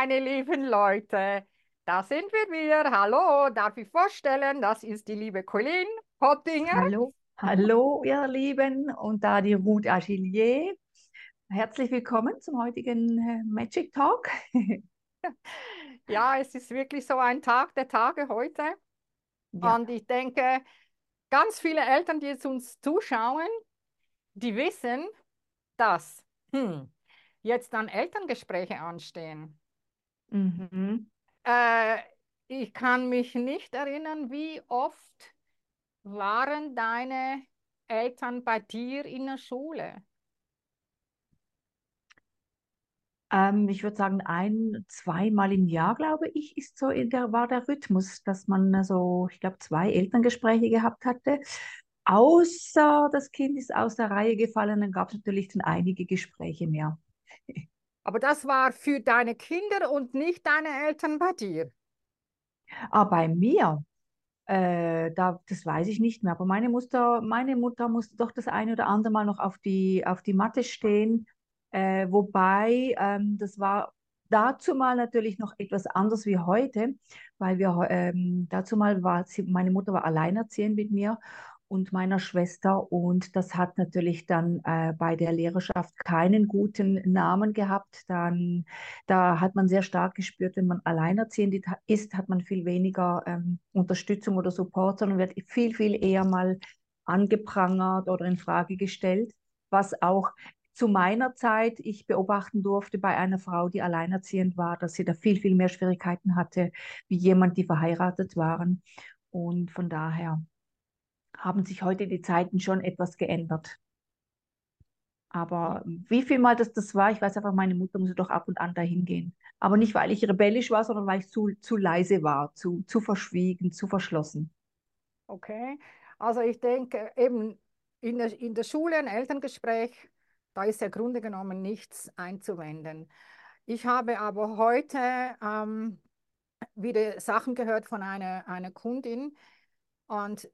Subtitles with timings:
[0.00, 1.44] meine lieben Leute,
[1.84, 2.88] da sind wir wieder.
[2.88, 5.88] Hallo, darf ich vorstellen, das ist die liebe Colleen
[6.20, 6.72] Hottinger.
[6.72, 10.72] Hallo, hallo, ihr Lieben, und da die Ruth Agilier.
[11.48, 14.30] Herzlich willkommen zum heutigen äh, Magic Talk.
[16.08, 18.62] Ja, es ist wirklich so ein Tag der Tage heute.
[19.50, 20.62] Ja, Und ich denke,
[21.28, 23.48] ganz viele Eltern, die jetzt uns zuschauen,
[24.34, 25.08] die wissen,
[25.76, 26.88] dass hm,
[27.42, 29.58] jetzt dann Elterngespräche anstehen.
[30.30, 31.10] Mhm.
[31.44, 31.98] Äh,
[32.48, 35.34] ich kann mich nicht erinnern, wie oft
[36.02, 37.42] waren deine
[37.88, 40.02] Eltern bei dir in der Schule?
[43.30, 47.68] Ähm, ich würde sagen, ein, zweimal im Jahr, glaube ich, ist so der, war der
[47.68, 51.40] Rhythmus, dass man so, ich glaube, zwei Elterngespräche gehabt hatte.
[52.04, 56.66] Außer das Kind ist aus der Reihe gefallen, dann gab es natürlich dann einige Gespräche
[56.66, 56.98] mehr.
[58.08, 61.70] Aber das war für deine Kinder und nicht deine Eltern bei dir.
[62.90, 63.84] Aber bei mir,
[64.46, 68.48] Äh, da, das weiß ich nicht mehr, aber meine Mutter, meine Mutter musste doch das
[68.48, 71.26] eine oder andere Mal noch auf die, auf die Matte stehen,
[71.72, 73.94] äh, wobei ähm, das war
[74.30, 76.94] dazu mal natürlich noch etwas anders wie heute,
[77.38, 81.18] weil wir ähm, dazu mal war sie, meine Mutter war alleinerziehend mit mir
[81.68, 87.52] und meiner Schwester und das hat natürlich dann äh, bei der Lehrerschaft keinen guten Namen
[87.52, 88.04] gehabt.
[88.08, 88.64] Dann
[89.06, 93.58] da hat man sehr stark gespürt, wenn man alleinerziehend ist, hat man viel weniger ähm,
[93.72, 96.58] Unterstützung oder Support, sondern wird viel, viel eher mal
[97.04, 99.32] angeprangert oder in Frage gestellt,
[99.70, 100.30] was auch
[100.72, 105.12] zu meiner Zeit ich beobachten durfte bei einer Frau, die alleinerziehend war, dass sie da
[105.12, 106.70] viel, viel mehr Schwierigkeiten hatte,
[107.08, 108.82] wie jemand, die verheiratet waren.
[109.30, 110.40] Und von daher
[111.38, 113.78] haben sich heute die Zeiten schon etwas geändert.
[115.30, 118.48] Aber wie viel Mal das, das war, ich weiß einfach, meine Mutter musste doch ab
[118.48, 119.34] und an dahin gehen.
[119.60, 123.00] Aber nicht, weil ich rebellisch war, sondern weil ich zu, zu leise war, zu, zu
[123.00, 124.50] verschwiegen, zu verschlossen.
[125.26, 125.78] Okay.
[126.18, 127.58] Also ich denke eben
[128.00, 129.92] in der, in der Schule ein Elterngespräch,
[130.54, 133.08] da ist ja im Grunde genommen nichts einzuwenden.
[133.66, 134.98] Ich habe aber heute
[135.42, 136.00] ähm,
[136.74, 139.36] wieder Sachen gehört von einer, einer Kundin
[140.06, 140.48] und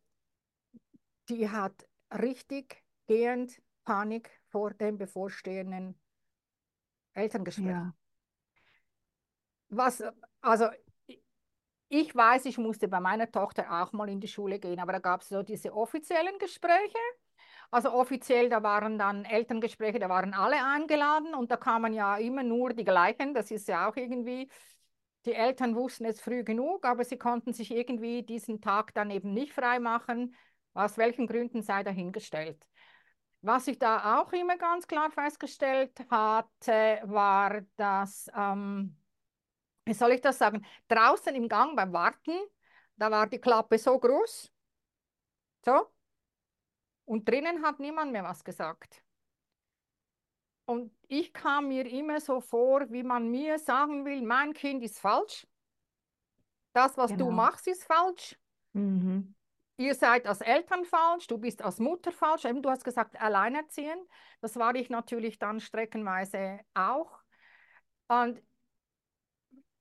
[1.28, 5.98] die hat richtig gehend Panik vor dem bevorstehenden
[7.14, 7.66] Elterngespräch.
[7.66, 7.94] Ja,
[9.68, 10.02] Was,
[10.40, 10.68] also
[11.88, 14.98] ich weiß, ich musste bei meiner Tochter auch mal in die Schule gehen, aber da
[14.98, 16.98] gab es so diese offiziellen Gespräche.
[17.70, 22.42] Also offiziell, da waren dann Elterngespräche, da waren alle eingeladen und da kamen ja immer
[22.42, 23.34] nur die gleichen.
[23.34, 24.48] Das ist ja auch irgendwie,
[25.26, 29.32] die Eltern wussten es früh genug, aber sie konnten sich irgendwie diesen Tag dann eben
[29.32, 30.34] nicht frei machen.
[30.74, 32.68] Aus welchen Gründen sei dahingestellt.
[33.42, 38.96] Was ich da auch immer ganz klar festgestellt hatte, war, dass, ähm,
[39.84, 42.38] wie soll ich das sagen, draußen im Gang beim Warten,
[42.96, 44.50] da war die Klappe so groß,
[45.64, 45.86] so,
[47.04, 49.02] und drinnen hat niemand mehr was gesagt.
[50.66, 54.98] Und ich kam mir immer so vor, wie man mir sagen will, mein Kind ist
[54.98, 55.46] falsch,
[56.72, 57.30] das, was du genau.
[57.30, 58.38] machst, ist falsch,
[58.72, 59.34] Mhm.
[59.76, 62.44] Ihr seid als Eltern falsch, du bist als Mutter falsch.
[62.44, 64.08] Eben, du hast gesagt, alleinerziehend.
[64.40, 67.18] Das war ich natürlich dann streckenweise auch.
[68.08, 68.42] Und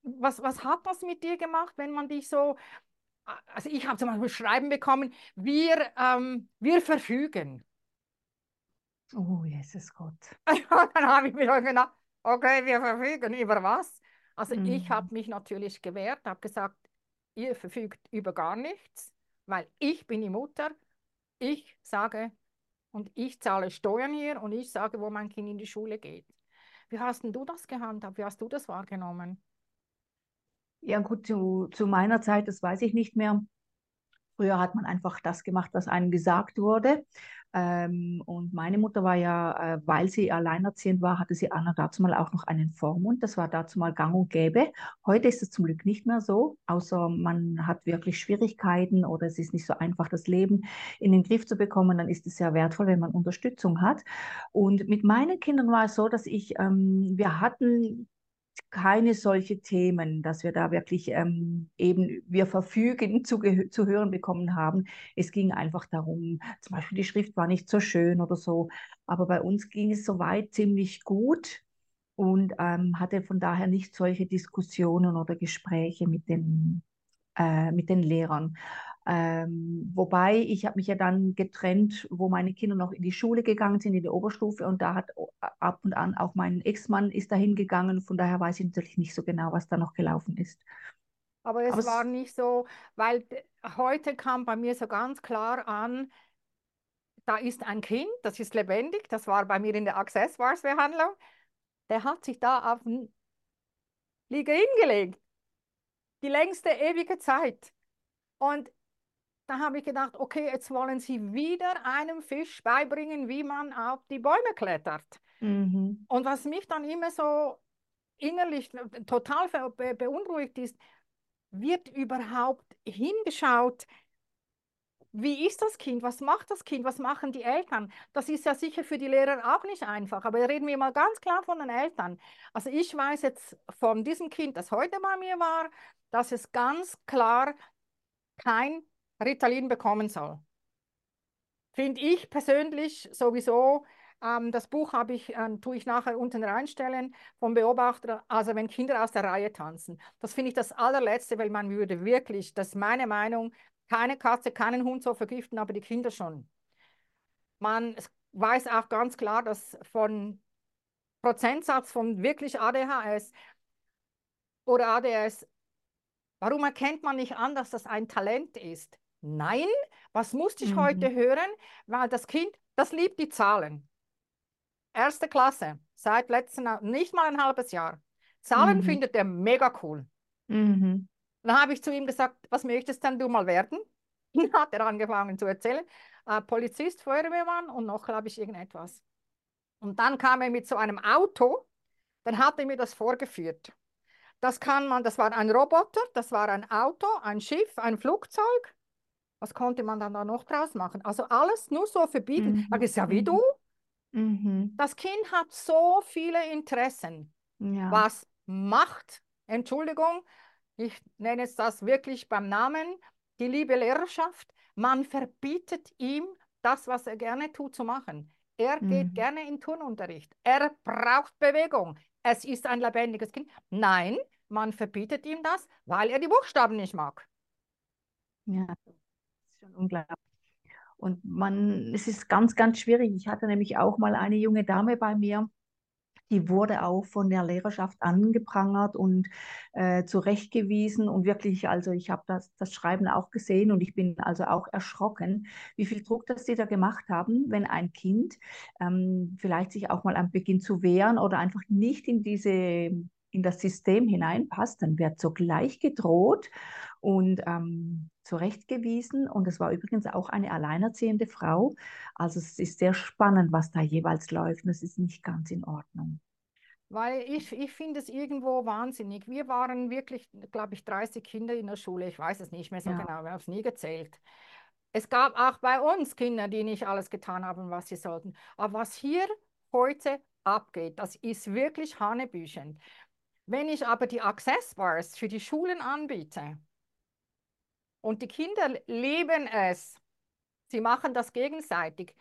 [0.02, 2.56] was, was hat das mit dir gemacht, wenn man dich so,
[3.46, 7.64] also ich habe zum Beispiel Schreiben bekommen, wir, ähm, wir verfügen.
[9.14, 10.14] Oh, Jesus Gott.
[10.94, 14.00] Dann habe ich mir gedacht, okay, wir verfügen über was?
[14.36, 14.90] Also ich Mhm.
[14.90, 16.76] habe mich natürlich gewehrt, habe gesagt,
[17.36, 19.13] ihr verfügt über gar nichts,
[19.46, 20.70] weil ich bin die Mutter,
[21.38, 22.30] ich sage
[22.92, 26.26] und ich zahle Steuern hier und ich sage, wo mein Kind in die Schule geht.
[26.88, 28.18] Wie hast denn du das gehandhabt?
[28.18, 29.42] Wie hast du das wahrgenommen?
[30.80, 33.42] Ja, gut, zu, zu meiner Zeit, das weiß ich nicht mehr.
[34.36, 37.06] Früher hat man einfach das gemacht, was einem gesagt wurde.
[37.54, 42.02] Ähm, und meine Mutter war ja, äh, weil sie alleinerziehend war, hatte sie Anna dazu
[42.02, 43.22] mal auch noch einen Vormund.
[43.22, 44.72] Das war dazu mal gang und gäbe.
[45.06, 49.38] Heute ist es zum Glück nicht mehr so, außer man hat wirklich Schwierigkeiten oder es
[49.38, 50.64] ist nicht so einfach, das Leben
[50.98, 51.98] in den Griff zu bekommen.
[51.98, 54.02] Dann ist es sehr wertvoll, wenn man Unterstützung hat.
[54.50, 58.08] Und mit meinen Kindern war es so, dass ich, ähm, wir hatten
[58.74, 63.40] keine solche Themen, dass wir da wirklich ähm, eben wir verfügen zu,
[63.70, 64.84] zu hören bekommen haben.
[65.16, 68.68] Es ging einfach darum, zum Beispiel die Schrift war nicht so schön oder so,
[69.06, 71.62] aber bei uns ging es soweit ziemlich gut
[72.16, 76.82] und ähm, hatte von daher nicht solche Diskussionen oder Gespräche mit den,
[77.36, 78.56] äh, mit den Lehrern.
[79.06, 83.42] Ähm, wobei ich habe mich ja dann getrennt, wo meine Kinder noch in die Schule
[83.42, 84.66] gegangen sind, in die Oberstufe.
[84.66, 85.10] Und da hat
[85.60, 88.00] ab und an auch mein Ex-Mann ist dahin gegangen.
[88.00, 90.60] Von daher weiß ich natürlich nicht so genau, was da noch gelaufen ist.
[91.42, 92.66] Aber es Aber war nicht so,
[92.96, 93.26] weil
[93.76, 96.10] heute kam bei mir so ganz klar an,
[97.26, 101.14] da ist ein Kind, das ist lebendig, das war bei mir in der Accessoires-Behandlung,
[101.90, 103.12] der hat sich da auf den
[104.28, 105.18] Liege hingelegt,
[106.22, 107.72] die längste ewige Zeit.
[108.38, 108.70] Und
[109.46, 114.00] da habe ich gedacht, okay, jetzt wollen sie wieder einem Fisch beibringen, wie man auf
[114.08, 115.04] die Bäume klettert.
[115.40, 117.58] mhm, Und was mich dann immer so
[118.18, 118.70] innerlich
[119.06, 120.76] total be beunruhigt ist,
[121.50, 123.86] wird überhaupt hingeschaut,
[125.12, 127.92] wie ist das Kind, was macht das Kind, was machen die Eltern?
[128.12, 131.20] Das ist ja sicher für die Lehrer auch nicht einfach, aber reden wir mal ganz
[131.20, 132.20] klar von den Eltern.
[132.52, 135.70] Also ich weiß jetzt von diesem Kind, das heute bei mir war,
[136.10, 137.54] dass es ganz klar
[138.38, 138.82] kein
[139.22, 140.38] Ritalin bekommen soll.
[141.72, 143.84] Finde ich persönlich sowieso.
[144.22, 148.68] Ähm, das Buch habe ich, äh, tue ich nachher unten reinstellen vom Beobachter, also wenn
[148.68, 150.00] Kinder aus der Reihe tanzen.
[150.20, 153.52] Das finde ich das allerletzte, weil man würde wirklich, das ist meine Meinung,
[153.88, 156.48] keine Katze, keinen Hund so vergiften, aber die Kinder schon.
[157.58, 157.96] Man
[158.32, 160.40] weiß auch ganz klar, dass von
[161.22, 163.32] Prozentsatz von wirklich ADHS
[164.64, 165.46] oder ADS
[166.44, 168.98] Warum erkennt man nicht an, dass das ein Talent ist?
[169.26, 169.66] Nein,
[170.12, 171.50] was musste ich heute mhm, hören?
[171.86, 173.88] Weil das Kind, das liebt die Zahlen.
[174.92, 178.00] Erste Klasse, seit letzten, nicht mal ein halbes Jahr.
[178.42, 180.06] Zahlen mhm, findet er mega cool.
[180.48, 181.08] mhm,
[181.42, 183.78] Dann habe ich zu ihm gesagt, was möchtest denn du mal werden?
[184.34, 185.84] Dann hat er angefangen zu erzählen.
[186.26, 189.02] Äh, Polizist, Feuerwehrmann und noch, glaube ich, irgendetwas.
[189.78, 191.66] Und dann kam er mit so einem Auto,
[192.24, 193.72] dann hat er mir das vorgeführt.
[194.40, 198.74] Das kann man, das war ein Roboter, das war ein Auto, ein Schiff, ein Flugzeug.
[199.44, 201.04] Was konnte man dann da noch draus machen?
[201.04, 202.54] Also alles nur so verbieten.
[202.70, 203.40] Das mhm, ist ja wie du.
[204.12, 207.32] mhm, Das Kind hat so viele Interessen.
[207.58, 210.24] ja, Was macht, Entschuldigung,
[210.76, 212.86] ich nenne jetzt das wirklich beim Namen,
[213.40, 216.26] die liebe Lehrerschaft, man verbietet ihm
[216.62, 218.32] das, was er gerne tut, zu machen.
[218.56, 220.34] Er geht mhm, gerne in Turnunterricht.
[220.44, 221.98] Er braucht Bewegung.
[222.22, 223.50] Es ist ein lebendiges Kind.
[223.70, 224.18] Nein,
[224.48, 227.28] man verbietet ihm das, weil er die Buchstaben nicht mag.
[228.46, 228.66] ja,
[229.64, 230.16] schon unglaublich.
[230.96, 233.12] Und man, es ist ganz, ganz schwierig.
[233.14, 235.48] Ich hatte nämlich auch mal eine junge Dame bei mir,
[236.30, 239.28] die wurde auch von der Lehrerschaft angeprangert und
[239.72, 241.08] äh, zurechtgewiesen.
[241.08, 244.66] Und wirklich, also ich habe das, das Schreiben auch gesehen und ich bin also auch
[244.72, 245.46] erschrocken,
[245.76, 248.34] wie viel Druck das die da gemacht haben, wenn ein Kind
[248.80, 252.90] ähm, vielleicht sich auch mal am Beginn zu wehren oder einfach nicht in diese
[253.34, 256.50] in das System hineinpasst, dann wird sogleich gedroht
[257.00, 259.28] und ähm, zurechtgewiesen.
[259.28, 261.74] Und es war übrigens auch eine alleinerziehende Frau.
[262.14, 264.64] Also es ist sehr spannend, was da jeweils läuft.
[264.64, 266.20] Und es ist nicht ganz in Ordnung.
[266.88, 269.26] Weil ich, ich finde es irgendwo wahnsinnig.
[269.26, 272.08] Wir waren wirklich, glaube ich, 30 Kinder in der Schule.
[272.08, 272.98] Ich weiß es nicht mehr so Ja.
[272.98, 274.20] genau, wir haben es nie gezählt.
[274.92, 278.34] Es gab auch bei uns Kinder, die nicht alles getan haben, was sie sollten.
[278.56, 279.26] Aber was hier
[279.72, 282.78] heute abgeht, das ist wirklich hanebüchend.
[283.46, 286.58] Wenn ich aber die Access Bars für die Schulen anbiete
[288.00, 289.94] und die Kinder lieben es,
[290.68, 292.14] sie machen das gegenseitig,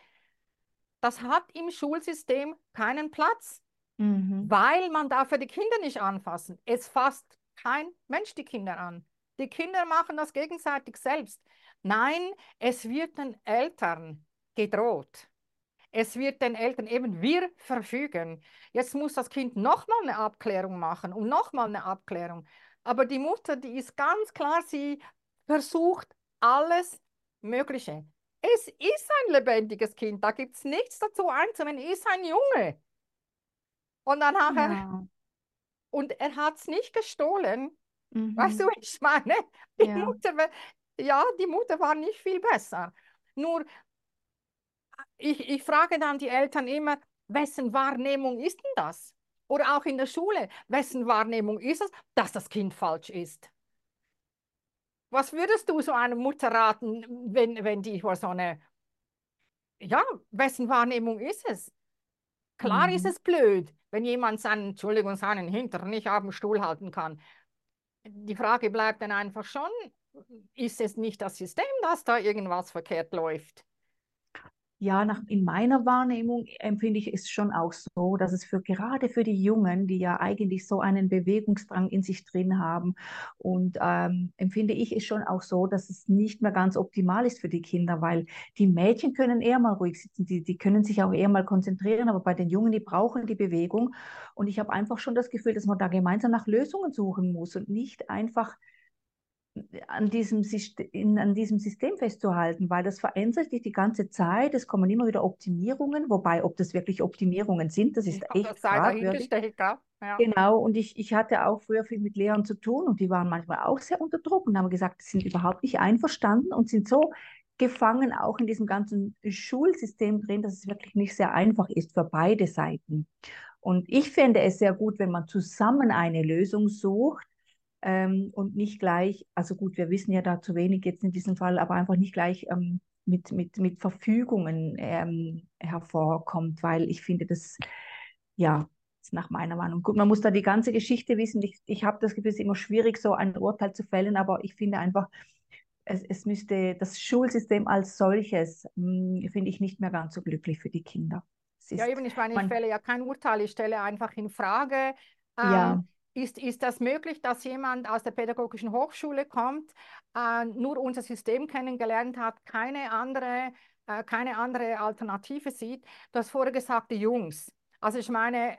[1.00, 3.64] das hat im Schulsystem keinen Platz.
[3.98, 4.50] Mhm.
[4.50, 6.60] weil man darf ja die Kinder nicht anfassen.
[6.66, 9.06] Es fasst kein Mensch die Kinder an.
[9.40, 11.42] Die Kinder machen das gegenseitig selbst.
[11.84, 14.26] Nein, es wird den Eltern
[14.56, 15.30] gedroht.
[15.96, 18.44] Es wird den Eltern eben, wir verfügen.
[18.72, 22.48] Jetzt muss das Kind nochmal eine Abklärung machen und nochmal eine Abklärung.
[22.84, 25.00] Aber die Mutter, die ist ganz klar, sie
[25.46, 26.08] versucht
[26.40, 27.00] alles
[27.42, 28.06] Mögliche.
[28.42, 32.82] Es ist ein lebendiges Kind, da gibt es nichts dazu einzuwenden, es ist ein Junge.
[34.04, 35.04] Und dann nachher Ja.
[35.92, 37.78] und er hat es nicht gestohlen.
[38.10, 38.72] Weißt du, Mhm.
[38.82, 39.36] ich meine?
[39.80, 39.96] Die Ja.
[39.96, 40.34] Mutter,
[41.00, 42.94] ja, die Mutter war nicht viel besser.
[43.36, 43.64] Nur,
[45.18, 49.14] ich, ich frage dann die Eltern immer, wessen Wahrnehmung ist denn das?
[49.48, 53.50] Oder auch in der Schule, wessen Wahrnehmung ist es, dass das Kind falsch ist?
[55.12, 58.60] Was würdest du so einer Mutter raten, wenn, wenn die vor so eine,
[59.80, 61.72] ja, wessen Wahrnehmung ist es?
[62.58, 63.10] Klar ist Mhm.
[63.10, 67.22] es blöd, wenn jemand seinen, Entschuldigung, seinen Hintern nicht auf dem Stuhl halten kann.
[68.06, 69.70] Die Frage bleibt dann einfach schon,
[70.56, 73.66] ist es nicht das System, dass da irgendwas verkehrt läuft?
[74.84, 79.08] Ja, nach, in meiner Wahrnehmung empfinde ich es schon auch so, dass es für gerade
[79.08, 82.96] für die Jungen, die ja eigentlich so einen Bewegungsdrang in sich drin haben,
[83.38, 87.40] und ähm, empfinde ich es schon auch so, dass es nicht mehr ganz optimal ist
[87.40, 88.26] für die Kinder, weil
[88.58, 92.10] die Mädchen können eher mal ruhig sitzen, die, die können sich auch eher mal konzentrieren,
[92.10, 93.96] aber bei den Jungen, die brauchen die Bewegung.
[94.36, 97.56] Und ich habe einfach schon das Gefühl, dass man da gemeinsam nach Lösungen suchen muss
[97.56, 98.58] und nicht einfach
[99.88, 104.54] an diesem, System, an diesem System festzuhalten, weil das verändert sich die ganze Zeit.
[104.54, 109.30] Es kommen immer wieder Optimierungen, wobei, ob das wirklich Optimierungen sind, das ist echt fragwürdig.
[110.02, 110.18] Ja.
[110.18, 113.30] Genau, und ich, ich hatte auch früher viel mit Lehrern zu tun und die waren
[113.30, 116.90] manchmal auch sehr unter Druck und haben gesagt, sie sind überhaupt nicht einverstanden und sind
[116.90, 117.12] so
[117.58, 122.04] gefangen auch in diesem ganzen Schulsystem drin, dass es wirklich nicht sehr einfach ist für
[122.04, 123.08] beide Seiten.
[123.62, 127.26] Und ich fände es sehr gut, wenn man zusammen eine Lösung sucht,
[127.84, 131.36] ähm, und nicht gleich, also gut, wir wissen ja da zu wenig jetzt in diesem
[131.36, 137.26] Fall, aber einfach nicht gleich ähm, mit, mit, mit Verfügungen ähm, hervorkommt, weil ich finde,
[137.26, 137.58] das,
[138.38, 138.70] ja,
[139.02, 139.84] ist nach meiner Meinung.
[139.84, 141.42] Gut, man muss da die ganze Geschichte wissen.
[141.42, 144.44] Ich, ich habe das Gefühl, es ist immer schwierig, so ein Urteil zu fällen, aber
[144.44, 145.10] ich finde einfach,
[145.84, 150.60] es, es müsste das Schulsystem als solches, hm, finde ich nicht mehr ganz so glücklich
[150.60, 151.26] für die Kinder.
[151.70, 154.96] ja, eben, ich meine, ich fälle ja kein Urteil, ich stelle einfach in Frage,
[155.38, 155.84] ja.
[156.14, 159.72] Ist, ist das möglich, dass jemand aus der pädagogischen Hochschule kommt,
[160.16, 163.52] äh, nur unser System kennengelernt hat, keine andere,
[163.88, 165.84] äh, keine andere Alternative sieht?
[166.12, 167.52] Du hast vorher gesagt, die Jungs.
[167.82, 168.58] Also ich meine,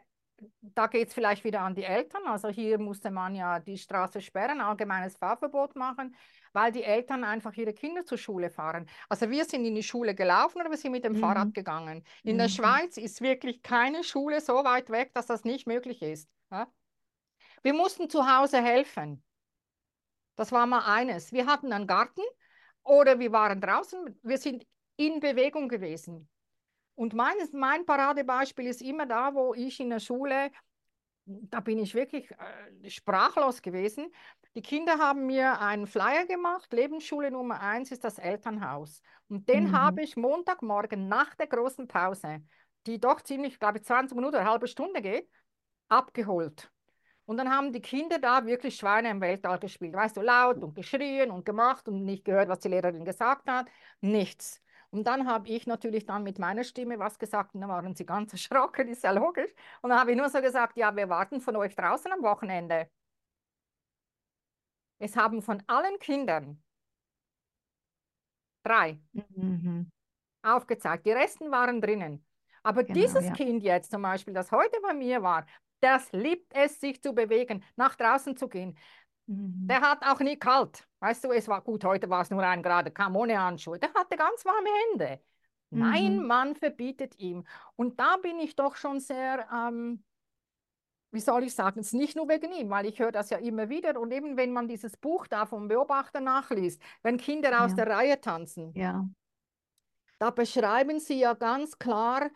[0.61, 2.27] da geht es vielleicht wieder an die Eltern.
[2.27, 6.15] Also hier musste man ja die Straße sperren, allgemeines Fahrverbot machen,
[6.53, 8.87] weil die Eltern einfach ihre Kinder zur Schule fahren.
[9.09, 11.21] Also wir sind in die Schule gelaufen oder wir sind mit dem mhm.
[11.21, 12.05] Fahrrad gegangen.
[12.23, 12.39] In mhm.
[12.39, 16.29] der Schweiz ist wirklich keine Schule so weit weg, dass das nicht möglich ist.
[16.51, 16.67] Ja?
[17.65, 19.25] Wir mussten zu Hause helfen.
[20.37, 21.33] Das war mal eines.
[21.33, 22.21] Wir hatten einen Garten
[22.83, 24.21] oder wir waren draußen.
[24.23, 24.67] Wir sind
[24.97, 26.29] in Bewegung gewesen.
[26.95, 30.51] Und mein, mein Paradebeispiel ist immer da, wo ich in der Schule,
[31.25, 34.13] da bin ich wirklich äh, sprachlos gewesen.
[34.55, 36.71] Die Kinder haben mir einen Flyer gemacht.
[36.71, 39.01] Lebensschule Nummer eins ist das Elternhaus.
[39.29, 39.73] Und den mhm.
[39.73, 42.45] habe ich Montagmorgen nach der großen Pause,
[42.87, 45.31] die doch ziemlich, glaube ich, 20 Minuten, eine halbe Stunde geht,
[45.89, 46.71] abgeholt.
[47.27, 49.95] Und dann haben die Kinder da wirklich Schweine im Weltall gespielt.
[49.95, 53.67] Weißt du, laut und geschrien und gemacht und nicht gehört, was die Lehrerin gesagt hat.
[54.01, 54.63] Nichts.
[54.91, 58.07] Und dann habe ich natürlich dann mit meiner Stimme was gesagt und dann waren sie
[58.07, 59.51] ganz erschrocken, ist ja logisch.
[59.83, 62.89] Und dann habe ich nur so gesagt, ja, wir warten von euch draußen am Wochenende.
[64.99, 66.63] Es haben von allen Kindern
[68.63, 69.91] drei mhm.
[70.43, 71.07] aufgezeigt.
[71.07, 72.25] Die Resten waren drinnen.
[72.63, 73.33] Aber genau, dieses ja.
[73.33, 75.45] Kind jetzt zum Beispiel, das heute bei mir war,
[75.85, 78.77] das liebt es, sich zu bewegen, nach draußen zu gehen.
[79.27, 79.67] Mhm.
[79.69, 80.87] Der hat auch nie kalt.
[81.01, 83.79] Weißt du, es war gut, heute war es nur ein Grad, kam ohne Handschuhe.
[83.79, 85.21] Der hatte ganz warme Hände.
[85.71, 85.79] Mhm.
[85.79, 87.45] Nein, man verbietet ihm.
[87.77, 90.03] Und da bin ich doch schon sehr, ähm,
[91.11, 93.39] wie soll ich sagen, es ist nicht nur wegen ihm, weil ich höre das ja
[93.39, 94.01] immer wieder.
[94.01, 97.65] Und eben, wenn man dieses Buch da vom Beobachter nachliest, wenn Kinder ja.
[97.65, 99.07] aus der Reihe tanzen, ja.
[100.19, 102.31] da beschreiben sie ja ganz klar,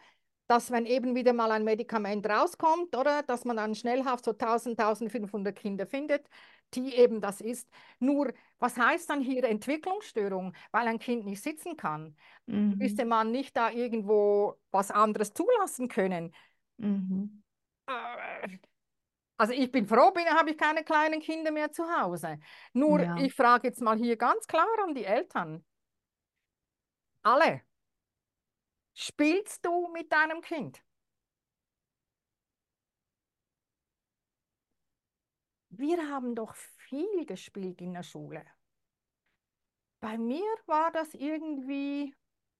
[0.49, 4.79] dass wenn eben wieder mal ein Medikament rauskommt, oder dass man dann schnellhaft so 1000,
[4.81, 6.29] 1500 Kinder findet,
[6.75, 7.69] die eben das ist.
[7.99, 10.55] Nur, was heißt dann hier Entwicklungsstörung?
[10.73, 12.17] Weil ein Kind nicht sitzen kann.
[12.47, 12.77] Mhm.
[12.79, 16.35] Müsste man nicht da irgendwo was anderes zulassen können?
[16.79, 17.43] Mhm.
[17.87, 18.59] Äh,
[19.37, 22.41] also ich bin froh, bin, habe ich keine kleinen Kinder mehr zu Hause.
[22.73, 23.17] Nur, ja.
[23.19, 25.65] ich frage jetzt mal hier ganz klar an die Eltern.
[27.23, 27.63] Alle,
[29.01, 30.83] Spielst du mit deinem Kind?
[35.69, 38.45] Wir haben doch viel gespielt in der Schule.
[40.01, 42.13] Bei mir war das irgendwie,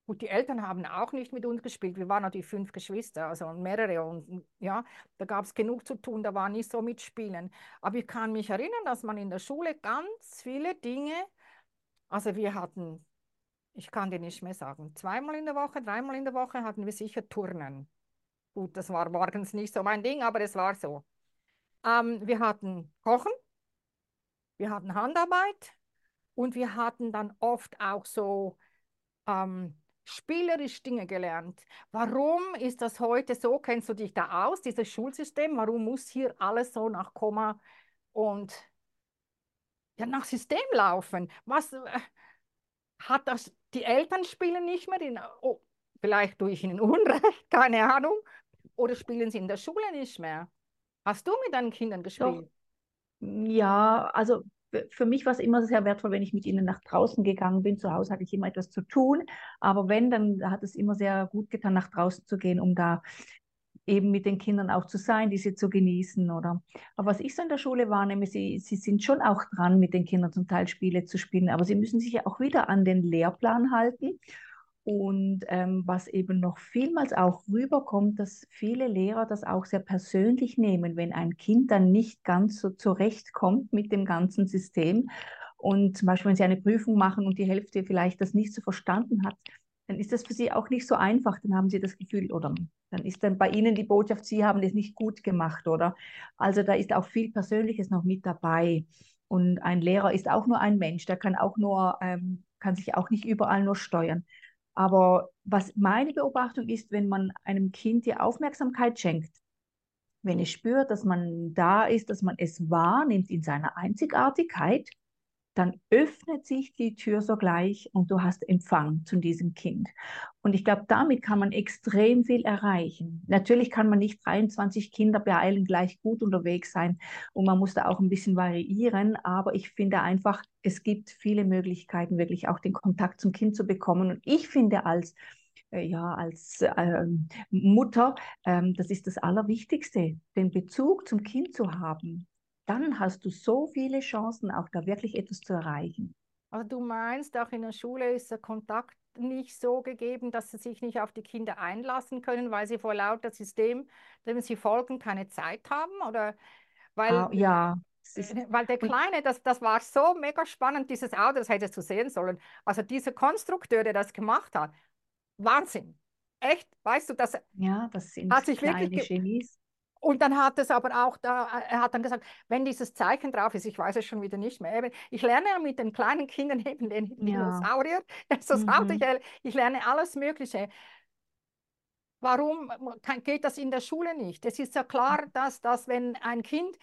[0.07, 1.97] gut, die Eltern haben auch nicht mit uns gespielt.
[1.97, 4.85] Wir waren natürlich fünf Geschwister, also mehrere und ja,
[5.17, 7.53] da gab es genug zu tun, da war nicht so mitspielen.
[7.81, 11.15] Aber ich kann mich erinnern, dass man in der Schule ganz viele Dinge,
[12.09, 13.05] also wir hatten
[13.75, 14.95] ich kann dir nicht mehr sagen.
[14.97, 17.89] Zweimal in der Woche, dreimal in der Woche hatten wir sicher Turnen.
[18.55, 21.05] Gut, das war morgens nicht so mein Ding, aber es war so.
[21.85, 23.33] Ähm, wir hatten Kochen,
[24.57, 25.77] wir hatten Handarbeit
[26.35, 28.59] und wir hatten dann oft auch so
[29.27, 31.61] ähm, spielerisch Dinge gelernt.
[31.93, 33.59] Warum ist das heute so?
[33.61, 35.57] Kennst du dich da aus, dieses Schulsystem?
[35.57, 37.61] Warum muss hier alles so nach Komma
[38.13, 38.53] und
[39.99, 41.31] ja, nach System laufen?
[41.45, 41.81] Was, äh,
[43.01, 45.61] hat das, die Eltern spielen nicht mehr, in, oh,
[46.01, 48.19] vielleicht tue ich ihnen Unrecht, keine Ahnung,
[48.77, 50.49] oder spielen sie in der Schule nicht mehr?
[51.05, 52.45] Hast du mit deinen Kindern gespielt?
[52.45, 52.49] Doch.
[53.21, 54.43] Ja, also
[54.91, 57.79] für mich war es immer sehr wertvoll, wenn ich mit ihnen nach draußen gegangen bin.
[57.79, 59.25] Zu Hause hatte ich immer etwas zu tun,
[59.61, 63.03] aber wenn, dann hat es immer sehr gut getan, nach draußen zu gehen, um da
[63.89, 66.63] eben mit den Kindern auch zu sein, diese zu genießen, oder?
[66.97, 69.95] Aber was ich so in der Schule wahrnehme, sie, sie sind schon auch dran, mit
[69.95, 72.85] den Kindern zum Teil Spiele zu spielen, aber sie müssen sich ja auch wieder an
[72.85, 74.21] den Lehrplan halten.
[74.85, 80.57] Und ähm, was eben noch vielmals auch rüberkommt, dass viele Lehrer das auch sehr persönlich
[80.57, 85.11] nehmen, wenn ein Kind dann nicht ganz so zurechtkommt mit dem ganzen System.
[85.59, 88.63] Und zum Beispiel, wenn sie eine Prüfung machen und die Hälfte vielleicht das nicht so
[88.63, 89.37] verstanden hat,
[89.89, 91.39] dann ist das für sie auch nicht so einfach.
[91.43, 92.55] Dann haben sie das Gefühl, oder
[92.91, 95.97] dann ist dann bei ihnen die Botschaft, sie haben es nicht gut gemacht, oder?
[96.37, 98.85] Also da ist auch viel Persönliches noch mit dabei.
[99.29, 102.95] Und ein Lehrer ist auch nur ein Mensch, der kann auch nur, ähm, kann sich
[102.95, 104.25] auch nicht überall nur steuern.
[104.75, 109.33] Aber was meine Beobachtung ist, wenn man einem Kind die Aufmerksamkeit schenkt,
[110.23, 114.89] wenn es spürt, dass man da ist, dass man es wahrnimmt in seiner Einzigartigkeit,
[115.59, 119.89] dann öffnet sich die Tür sogleich und du hast Empfang zu diesem Kind.
[120.41, 123.25] Und ich glaube, damit kann man extrem viel erreichen.
[123.27, 126.99] Natürlich kann man nicht 23 Kinder beeilen gleich gut unterwegs sein
[127.33, 131.45] und man muss da auch ein bisschen variieren, aber ich finde einfach, es gibt viele
[131.45, 134.11] Möglichkeiten, wirklich auch den Kontakt zum Kind zu bekommen.
[134.11, 135.15] Und ich finde als
[135.71, 138.15] äh, ja, als ähm, Mutter,
[138.47, 142.27] ähm, das ist das Allerwichtigste, den Bezug zum Kind zu haben
[142.69, 146.15] dann hast du so viele Chancen, auch da wirklich etwas zu erreichen.
[146.51, 150.59] Also du meinst, auch in der Schule ist der Kontakt nicht so gegeben, dass sie
[150.59, 153.89] sich nicht auf die Kinder einlassen können, weil sie vor lauter System,
[154.27, 155.93] dem sie folgen, keine Zeit haben?
[156.07, 156.35] Oder
[156.95, 157.77] weil, ah, ja,
[158.15, 161.83] äh, weil der Kleine, das, das war so mega spannend, dieses Auto, das hättest du
[161.83, 162.39] sehen sollen.
[162.65, 164.73] Also dieser Konstrukteur, der das gemacht hat,
[165.39, 165.99] Wahnsinn.
[166.41, 169.58] Echt, weißt du, das, ja, das sind hat sich kleine wirklich Genies.
[170.01, 173.55] Und dann hat es aber auch da, er hat dann gesagt, wenn dieses Zeichen drauf
[173.55, 176.61] ist, ich weiß es schon wieder nicht mehr, ich lerne ja mit den kleinen Kindern
[176.67, 178.37] eben den Dinosaurier, ja.
[178.37, 178.69] das mhm.
[178.69, 179.03] Auto, ich,
[179.43, 180.69] ich lerne alles Mögliche.
[182.21, 182.73] Warum
[183.23, 184.45] geht das in der Schule nicht?
[184.45, 186.77] Es ist ja klar, dass, dass wenn ein Kind,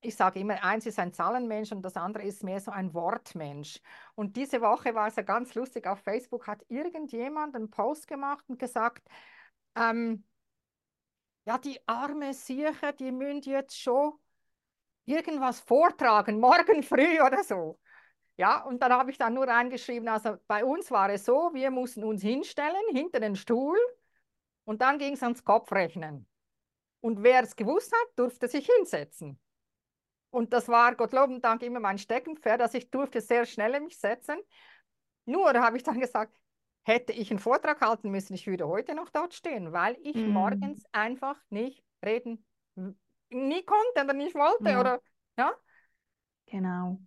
[0.00, 3.80] ich sage immer, eins ist ein Zahlenmensch und das andere ist mehr so ein Wortmensch.
[4.14, 8.44] Und diese Woche war es ja ganz lustig, auf Facebook hat irgendjemand einen Post gemacht
[8.48, 9.06] und gesagt,
[9.76, 10.24] ähm,
[11.44, 14.14] ja, die arme Sieche, die müssen jetzt schon
[15.04, 17.78] irgendwas vortragen, morgen früh oder so.
[18.36, 21.70] Ja, und dann habe ich dann nur reingeschrieben, also bei uns war es so, wir
[21.70, 23.78] mussten uns hinstellen hinter den Stuhl
[24.64, 26.26] und dann ging es ans Kopfrechnen.
[27.00, 29.38] Und wer es gewusst hat, durfte sich hinsetzen.
[30.30, 33.98] Und das war Gott loben Dank immer mein Steckenpferd, dass ich durfte sehr schnell mich
[33.98, 34.38] setzen.
[35.26, 36.34] Nur habe ich dann gesagt,
[36.84, 40.28] hätte ich einen Vortrag halten müssen, ich würde heute noch dort stehen, weil ich mm.
[40.28, 42.44] morgens einfach nicht reden
[43.34, 44.80] nie konnte oder nicht wollte ja.
[44.80, 45.00] oder
[45.36, 45.54] ja.
[46.46, 47.00] Genau.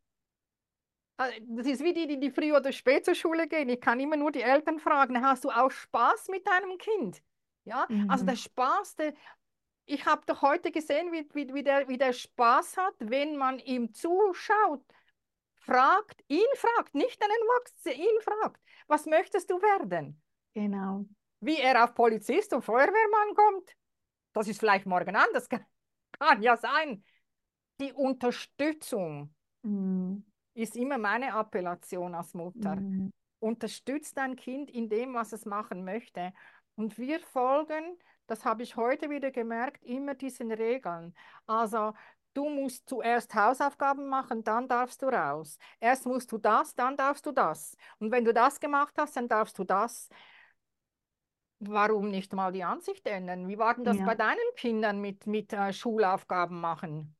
[1.17, 3.69] Also, das ist wie die, die, die früh oder spät zur Schule gehen.
[3.69, 7.21] Ich kann immer nur die Eltern fragen, hast du auch Spaß mit deinem Kind?
[7.63, 8.09] Ja, mhm.
[8.09, 8.39] also der mhm.
[8.39, 9.13] Spaß, der,
[9.85, 13.59] ich habe doch heute gesehen, wie, wie, wie, der, wie der Spaß hat, wenn man
[13.59, 14.83] ihm zuschaut
[15.55, 20.21] fragt, ihn fragt, nicht einen Erwachsenen, ihn fragt, was möchtest du werden?
[20.53, 21.05] Genau.
[21.39, 23.75] Wie er auf Polizist und Feuerwehrmann kommt,
[24.33, 25.47] das ist vielleicht morgen anders,
[26.19, 27.03] kann ja sein.
[27.79, 30.17] Die Unterstützung mm.
[30.55, 32.75] ist immer meine Appellation als Mutter.
[32.75, 33.11] Mm.
[33.39, 36.33] Unterstützt dein Kind in dem, was es machen möchte.
[36.75, 41.15] Und wir folgen, das habe ich heute wieder gemerkt, immer diesen Regeln.
[41.45, 41.93] Also
[42.37, 45.57] du musst zuerst Hausaufgaben machen, dann darfst du raus.
[45.79, 47.75] Erst musst du das, dann darfst du das.
[47.99, 50.09] Und wenn du das gemacht hast, dann darfst du das.
[51.59, 53.47] Warum nicht mal die Ansicht ändern?
[53.47, 54.05] Wie war denn das ja.
[54.05, 57.15] bei deinen Kindern mit, mit äh, Schulaufgaben machen?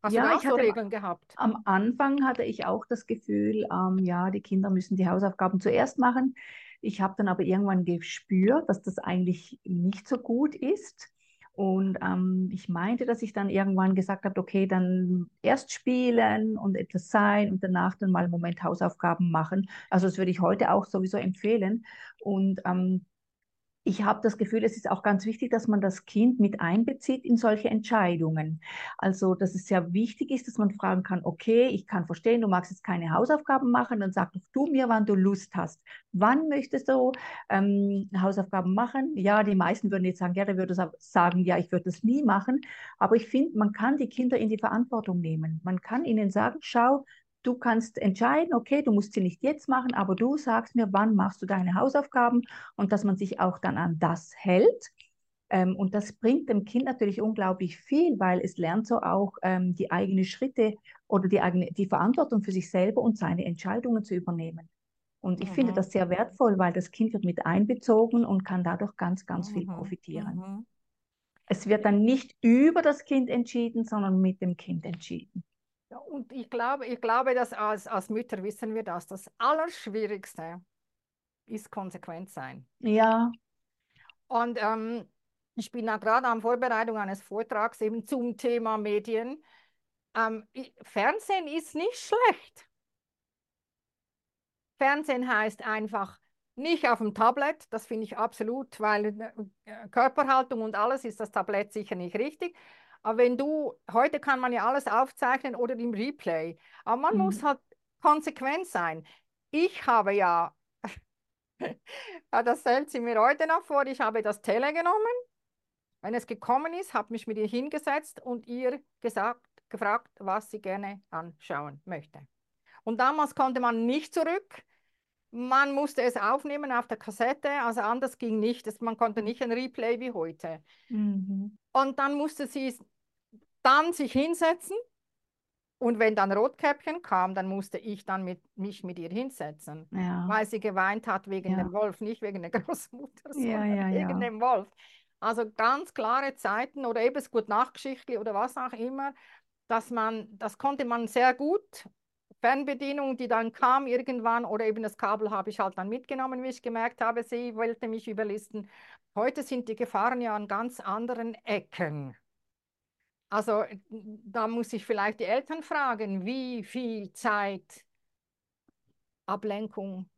[0.00, 1.34] Hast ja, du auch so Regeln gehabt?
[1.36, 5.98] Am Anfang hatte ich auch das Gefühl, ähm, ja, die Kinder müssen die Hausaufgaben zuerst
[5.98, 6.36] machen.
[6.80, 11.12] Ich habe dann aber irgendwann gespürt, dass das eigentlich nicht so gut ist.
[11.54, 16.76] Und ähm, ich meinte, dass ich dann irgendwann gesagt habe, okay, dann erst spielen und
[16.76, 19.68] etwas sein und danach dann mal einen Moment Hausaufgaben machen.
[19.90, 21.84] Also das würde ich heute auch sowieso empfehlen.
[22.20, 23.04] Und ähm,
[23.84, 27.24] ich habe das Gefühl, es ist auch ganz wichtig, dass man das Kind mit einbezieht
[27.24, 28.60] in solche Entscheidungen.
[28.96, 32.48] Also, dass es sehr wichtig ist, dass man fragen kann, okay, ich kann verstehen, du
[32.48, 35.80] magst jetzt keine Hausaufgaben machen, dann sag doch du mir, wann du Lust hast.
[36.12, 37.12] Wann möchtest du
[37.48, 39.16] ähm, Hausaufgaben machen?
[39.16, 42.60] Ja, die meisten würden jetzt sagen, der würde sagen, ja, ich würde das nie machen.
[42.98, 45.60] Aber ich finde, man kann die Kinder in die Verantwortung nehmen.
[45.64, 47.04] Man kann ihnen sagen, schau,
[47.42, 51.14] Du kannst entscheiden, okay, du musst sie nicht jetzt machen, aber du sagst mir, wann
[51.14, 52.42] machst du deine Hausaufgaben
[52.76, 54.92] und dass man sich auch dann an das hält.
[55.50, 59.74] Ähm, und das bringt dem Kind natürlich unglaublich viel, weil es lernt so auch ähm,
[59.74, 60.74] die eigenen Schritte
[61.08, 64.68] oder die, eigene, die Verantwortung für sich selber und seine Entscheidungen zu übernehmen.
[65.20, 65.54] Und ich mhm.
[65.54, 69.50] finde das sehr wertvoll, weil das Kind wird mit einbezogen und kann dadurch ganz, ganz
[69.50, 69.54] mhm.
[69.54, 70.36] viel profitieren.
[70.36, 70.66] Mhm.
[71.46, 75.44] Es wird dann nicht über das Kind entschieden, sondern mit dem Kind entschieden.
[75.92, 79.06] Ja, und ich glaube, ich glaube, dass als, als Mütter wissen wir das.
[79.06, 80.62] Das Allerschwierigste
[81.44, 82.66] ist konsequent sein.
[82.78, 83.30] Ja.
[84.26, 85.06] Und ähm,
[85.54, 89.44] ich bin da gerade an Vorbereitung eines Vortrags eben zum Thema Medien.
[90.16, 90.48] Ähm,
[90.80, 92.66] Fernsehen ist nicht schlecht.
[94.78, 96.18] Fernsehen heißt einfach
[96.54, 99.34] nicht auf dem Tablet, das finde ich absolut, weil
[99.66, 102.56] äh, Körperhaltung und alles ist das Tablet sicher nicht richtig.
[103.02, 107.20] Aber wenn du, heute kann man ja alles aufzeichnen oder im Replay, aber man mhm.
[107.22, 107.58] muss halt
[108.00, 109.06] konsequent sein.
[109.50, 110.54] Ich habe ja,
[112.30, 115.12] das stellt sie mir heute noch vor, ich habe das Tele genommen,
[116.02, 120.60] wenn es gekommen ist, habe mich mit ihr hingesetzt und ihr gesagt, gefragt, was sie
[120.60, 122.20] gerne anschauen möchte.
[122.84, 124.64] Und damals konnte man nicht zurück.
[125.30, 128.82] Man musste es aufnehmen auf der Kassette, also anders ging nicht.
[128.82, 130.62] Man konnte nicht ein Replay wie heute.
[130.88, 131.56] Mhm.
[131.72, 132.76] Und dann musste sie
[133.62, 134.76] dann sich hinsetzen
[135.78, 140.26] und wenn dann Rotkäppchen kam, dann musste ich dann mit, mich mit ihr hinsetzen, ja.
[140.28, 141.58] weil sie geweint hat wegen ja.
[141.58, 144.68] dem Wolf, nicht wegen der Großmutter, sondern wegen dem Wolf.
[145.18, 149.12] Also ganz klare Zeiten oder eben gut Nachgeschichtli oder was auch immer,
[149.68, 151.88] dass man, das konnte man sehr gut
[152.40, 156.48] Fernbedienung, die dann kam irgendwann, oder eben das Kabel habe ich halt dann mitgenommen, wie
[156.48, 158.68] ich gemerkt habe, sie wollte mich überlisten.
[159.14, 162.16] Heute sind die Gefahren ja an ganz anderen Ecken.
[163.32, 167.82] Also da muss ich vielleicht die Eltern fragen, wie viel Zeit
[169.24, 170.10] Ablenkung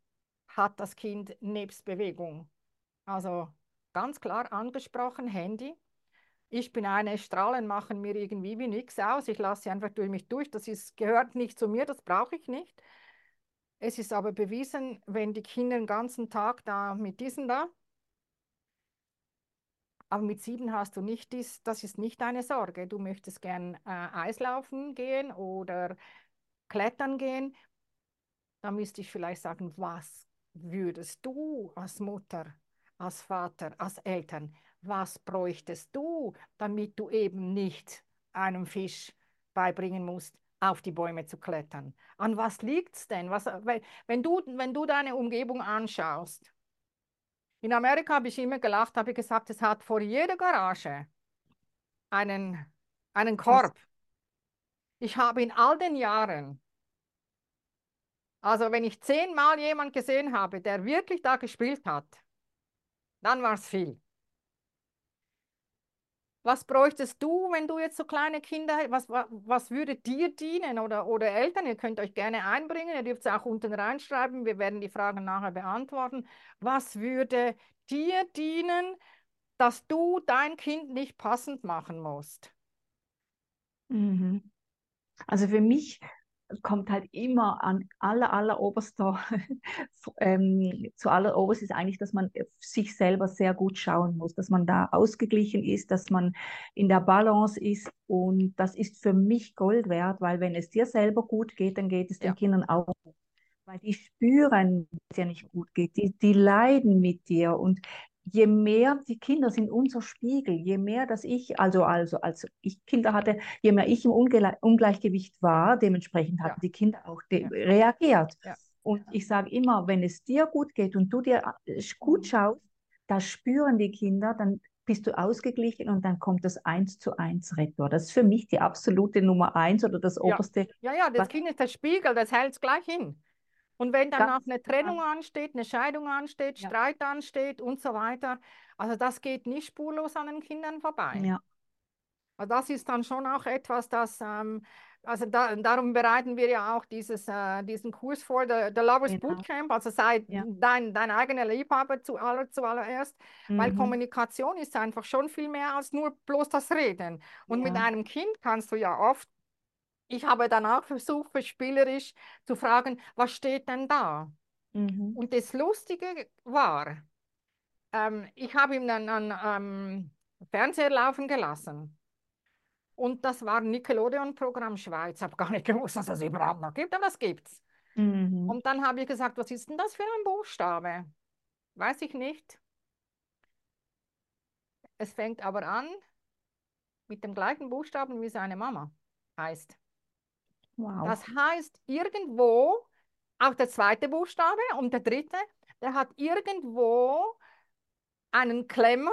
[0.48, 2.50] hat das Kind nebst Bewegung?
[3.04, 3.46] Also
[3.92, 5.76] ganz klar angesprochen, Handy.
[6.48, 9.28] Ich bin eine, Strahlen machen mir irgendwie wie nichts aus.
[9.28, 10.50] Ich lasse sie einfach durch mich durch.
[10.50, 12.82] Das ist, gehört nicht zu mir, das brauche ich nicht.
[13.78, 17.68] Es ist aber bewiesen, wenn die Kinder den ganzen Tag da mit diesen da,
[20.14, 22.86] aber mit sieben hast du nicht dies, das ist nicht deine Sorge.
[22.86, 25.96] Du möchtest gern äh, Eislaufen gehen oder
[26.68, 27.56] klettern gehen.
[28.60, 32.54] Da müsste ich vielleicht sagen, was würdest du als Mutter,
[32.96, 39.12] als Vater, als Eltern was bräuchtest du, damit du eben nicht einem Fisch
[39.52, 41.92] beibringen musst, auf die Bäume zu klettern?
[42.18, 43.30] An was liegt es denn?
[43.30, 43.46] Was,
[44.06, 46.53] wenn, du, wenn du deine Umgebung anschaust,
[47.64, 51.06] in Amerika habe ich immer gelacht, habe ich gesagt, es hat vor jeder Garage
[52.10, 52.70] einen,
[53.14, 53.74] einen Korb.
[54.98, 56.60] Ich habe in all den Jahren,
[58.42, 62.06] also wenn ich zehnmal jemand gesehen habe, der wirklich da gespielt hat,
[63.22, 63.98] dann war es viel.
[66.44, 69.08] Was bräuchtest du, wenn du jetzt so kleine Kinder hast?
[69.08, 71.66] Was, was würde dir dienen oder, oder Eltern?
[71.66, 74.44] Ihr könnt euch gerne einbringen, ihr dürft es auch unten reinschreiben.
[74.44, 76.28] Wir werden die Fragen nachher beantworten.
[76.60, 77.56] Was würde
[77.90, 78.94] dir dienen,
[79.56, 82.52] dass du dein Kind nicht passend machen musst?
[83.88, 84.50] Mhm.
[85.26, 85.98] Also für mich
[86.62, 89.18] kommt halt immer an aller, aller oberster,
[90.18, 94.50] ähm, zu aller oberst ist eigentlich, dass man sich selber sehr gut schauen muss, dass
[94.50, 96.34] man da ausgeglichen ist, dass man
[96.74, 97.90] in der Balance ist.
[98.06, 101.88] Und das ist für mich Gold wert, weil wenn es dir selber gut geht, dann
[101.88, 102.34] geht es den ja.
[102.34, 102.92] Kindern auch
[103.66, 107.58] weil die spüren, dass es dir nicht gut geht, die, die leiden mit dir.
[107.58, 107.80] Und
[108.24, 112.84] je mehr, die Kinder sind unser Spiegel, je mehr, dass ich, also, also als ich
[112.86, 116.62] Kinder hatte, je mehr ich im Ungle Ungleichgewicht war, dementsprechend hatten ja.
[116.62, 117.48] die Kinder auch ja.
[117.48, 118.34] reagiert.
[118.42, 118.54] Ja.
[118.82, 122.24] Und ich sage immer, wenn es dir gut geht und du dir äh, gut mhm.
[122.24, 122.60] schaust,
[123.06, 127.56] das spüren die Kinder, dann bist du ausgeglichen und dann kommt das eins zu eins
[127.56, 127.88] Rektor.
[127.88, 130.68] Das ist für mich die absolute Nummer eins oder das oberste.
[130.80, 133.16] Ja, ja, das Kind ist der Spiegel, das hält es gleich hin.
[133.76, 136.68] Und wenn danach eine Trennung ansteht, eine Scheidung ansteht, ja.
[136.68, 138.38] Streit ansteht und so weiter,
[138.76, 141.20] also das geht nicht spurlos an den Kindern vorbei.
[141.22, 141.40] Ja.
[142.36, 144.64] Also das ist dann schon auch etwas, das, ähm,
[145.04, 149.28] also da, darum bereiten wir ja auch dieses, äh, diesen Kurs vor, der Lovers genau.
[149.28, 150.42] Bootcamp, also sei ja.
[150.46, 153.16] dein, dein eigener Liebhaber zu aller, zuallererst,
[153.48, 153.58] mhm.
[153.58, 157.22] weil Kommunikation ist einfach schon viel mehr als nur bloß das Reden.
[157.46, 157.64] Und ja.
[157.64, 159.28] mit einem Kind kannst du ja oft
[160.08, 162.12] ich habe dann auch versucht, spielerisch
[162.44, 164.30] zu fragen, was steht denn da?
[164.72, 165.16] Mhm.
[165.16, 166.96] Und das Lustige war,
[167.92, 170.10] ähm, ich habe ihm dann einen ähm,
[170.50, 171.96] Fernseher laufen gelassen.
[172.96, 175.16] Und das war Nickelodeon-Programm Schweiz.
[175.16, 177.62] Ich habe gar nicht gewusst, dass es das überhaupt noch gibt, aber das gibt's.
[177.94, 178.48] Mhm.
[178.48, 181.04] Und dann habe ich gesagt, was ist denn das für ein Buchstabe?
[181.74, 182.60] Weiß ich nicht.
[184.98, 185.88] es fängt aber an
[187.08, 188.90] mit dem gleichen Buchstaben wie seine Mama
[189.36, 189.76] heißt.
[190.76, 191.06] Wow.
[191.06, 192.86] Das heißt, irgendwo,
[193.38, 195.36] auch der zweite Buchstabe und der dritte,
[195.80, 197.36] der hat irgendwo
[198.30, 199.12] einen Klemmer.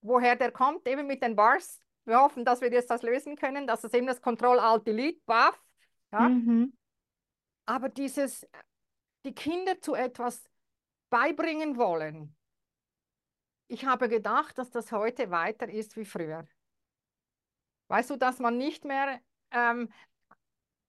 [0.00, 1.80] Woher der kommt, eben mit den Bars.
[2.04, 5.62] Wir hoffen, dass wir jetzt das lösen können, dass es eben das Control-Alt-Delete, buff.
[6.12, 6.28] Ja?
[6.28, 6.72] Mhm.
[7.66, 8.46] Aber dieses,
[9.24, 10.48] die Kinder zu etwas
[11.10, 12.34] beibringen wollen.
[13.66, 16.46] Ich habe gedacht, dass das heute weiter ist wie früher.
[17.88, 19.20] Weißt du, dass man nicht mehr,
[19.50, 19.88] ähm,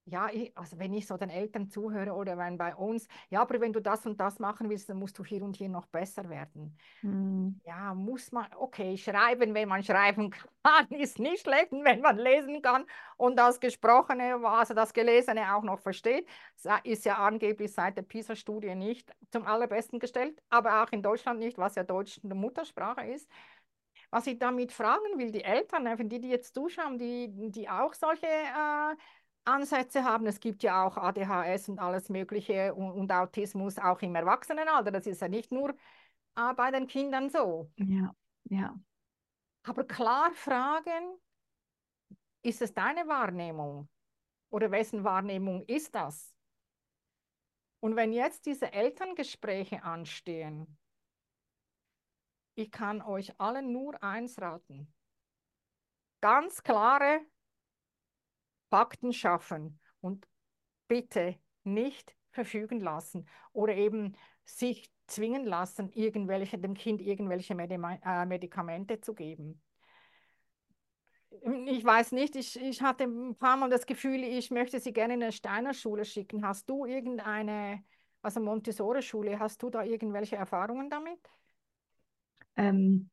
[0.05, 3.61] ja, ich, also wenn ich so den Eltern zuhöre oder wenn bei uns, ja, aber
[3.61, 6.29] wenn du das und das machen willst, dann musst du hier und hier noch besser
[6.29, 6.75] werden.
[7.01, 7.61] Mhm.
[7.63, 10.31] Ja, muss man, okay, schreiben, wenn man schreiben
[10.63, 12.85] kann, ist nicht schlecht, wenn man lesen kann
[13.17, 16.27] und das Gesprochene, also das Gelesene auch noch versteht,
[16.83, 21.57] ist ja angeblich seit der PISA-Studie nicht zum allerbesten gestellt, aber auch in Deutschland nicht,
[21.57, 23.29] was ja Deutsch eine Muttersprache ist.
[24.11, 27.93] Was ich damit fragen will, die Eltern, äh, die, die jetzt zuschauen, die, die auch
[27.93, 28.95] solche äh,
[29.45, 30.25] Ansätze haben.
[30.27, 34.91] Es gibt ja auch ADHS und alles Mögliche und, und Autismus auch im Erwachsenenalter.
[34.91, 35.71] Das ist ja nicht nur
[36.35, 37.71] äh, bei den Kindern so.
[37.77, 38.13] Ja,
[38.45, 38.79] ja.
[39.63, 41.17] Aber klar fragen,
[42.41, 43.89] ist es deine Wahrnehmung?
[44.49, 46.33] Oder wessen Wahrnehmung ist das?
[47.81, 50.77] Und wenn jetzt diese Elterngespräche anstehen,
[52.59, 54.93] ich kann euch allen nur eins raten.
[56.21, 57.21] Ganz klare
[58.69, 60.27] Fakten schaffen und
[60.87, 68.99] bitte nicht verfügen lassen oder eben sich zwingen lassen, irgendwelche, dem Kind irgendwelche äh, Medikamente
[69.01, 69.61] zu geben.
[71.67, 75.13] Ich weiß nicht, ich, ich hatte ein paar Mal das Gefühl, ich möchte sie gerne
[75.13, 76.45] in eine Steiner Schule schicken.
[76.45, 77.83] Hast du irgendeine,
[78.21, 81.19] also Montessori-Schule, hast du da irgendwelche Erfahrungen damit?
[82.59, 83.09] Ähm,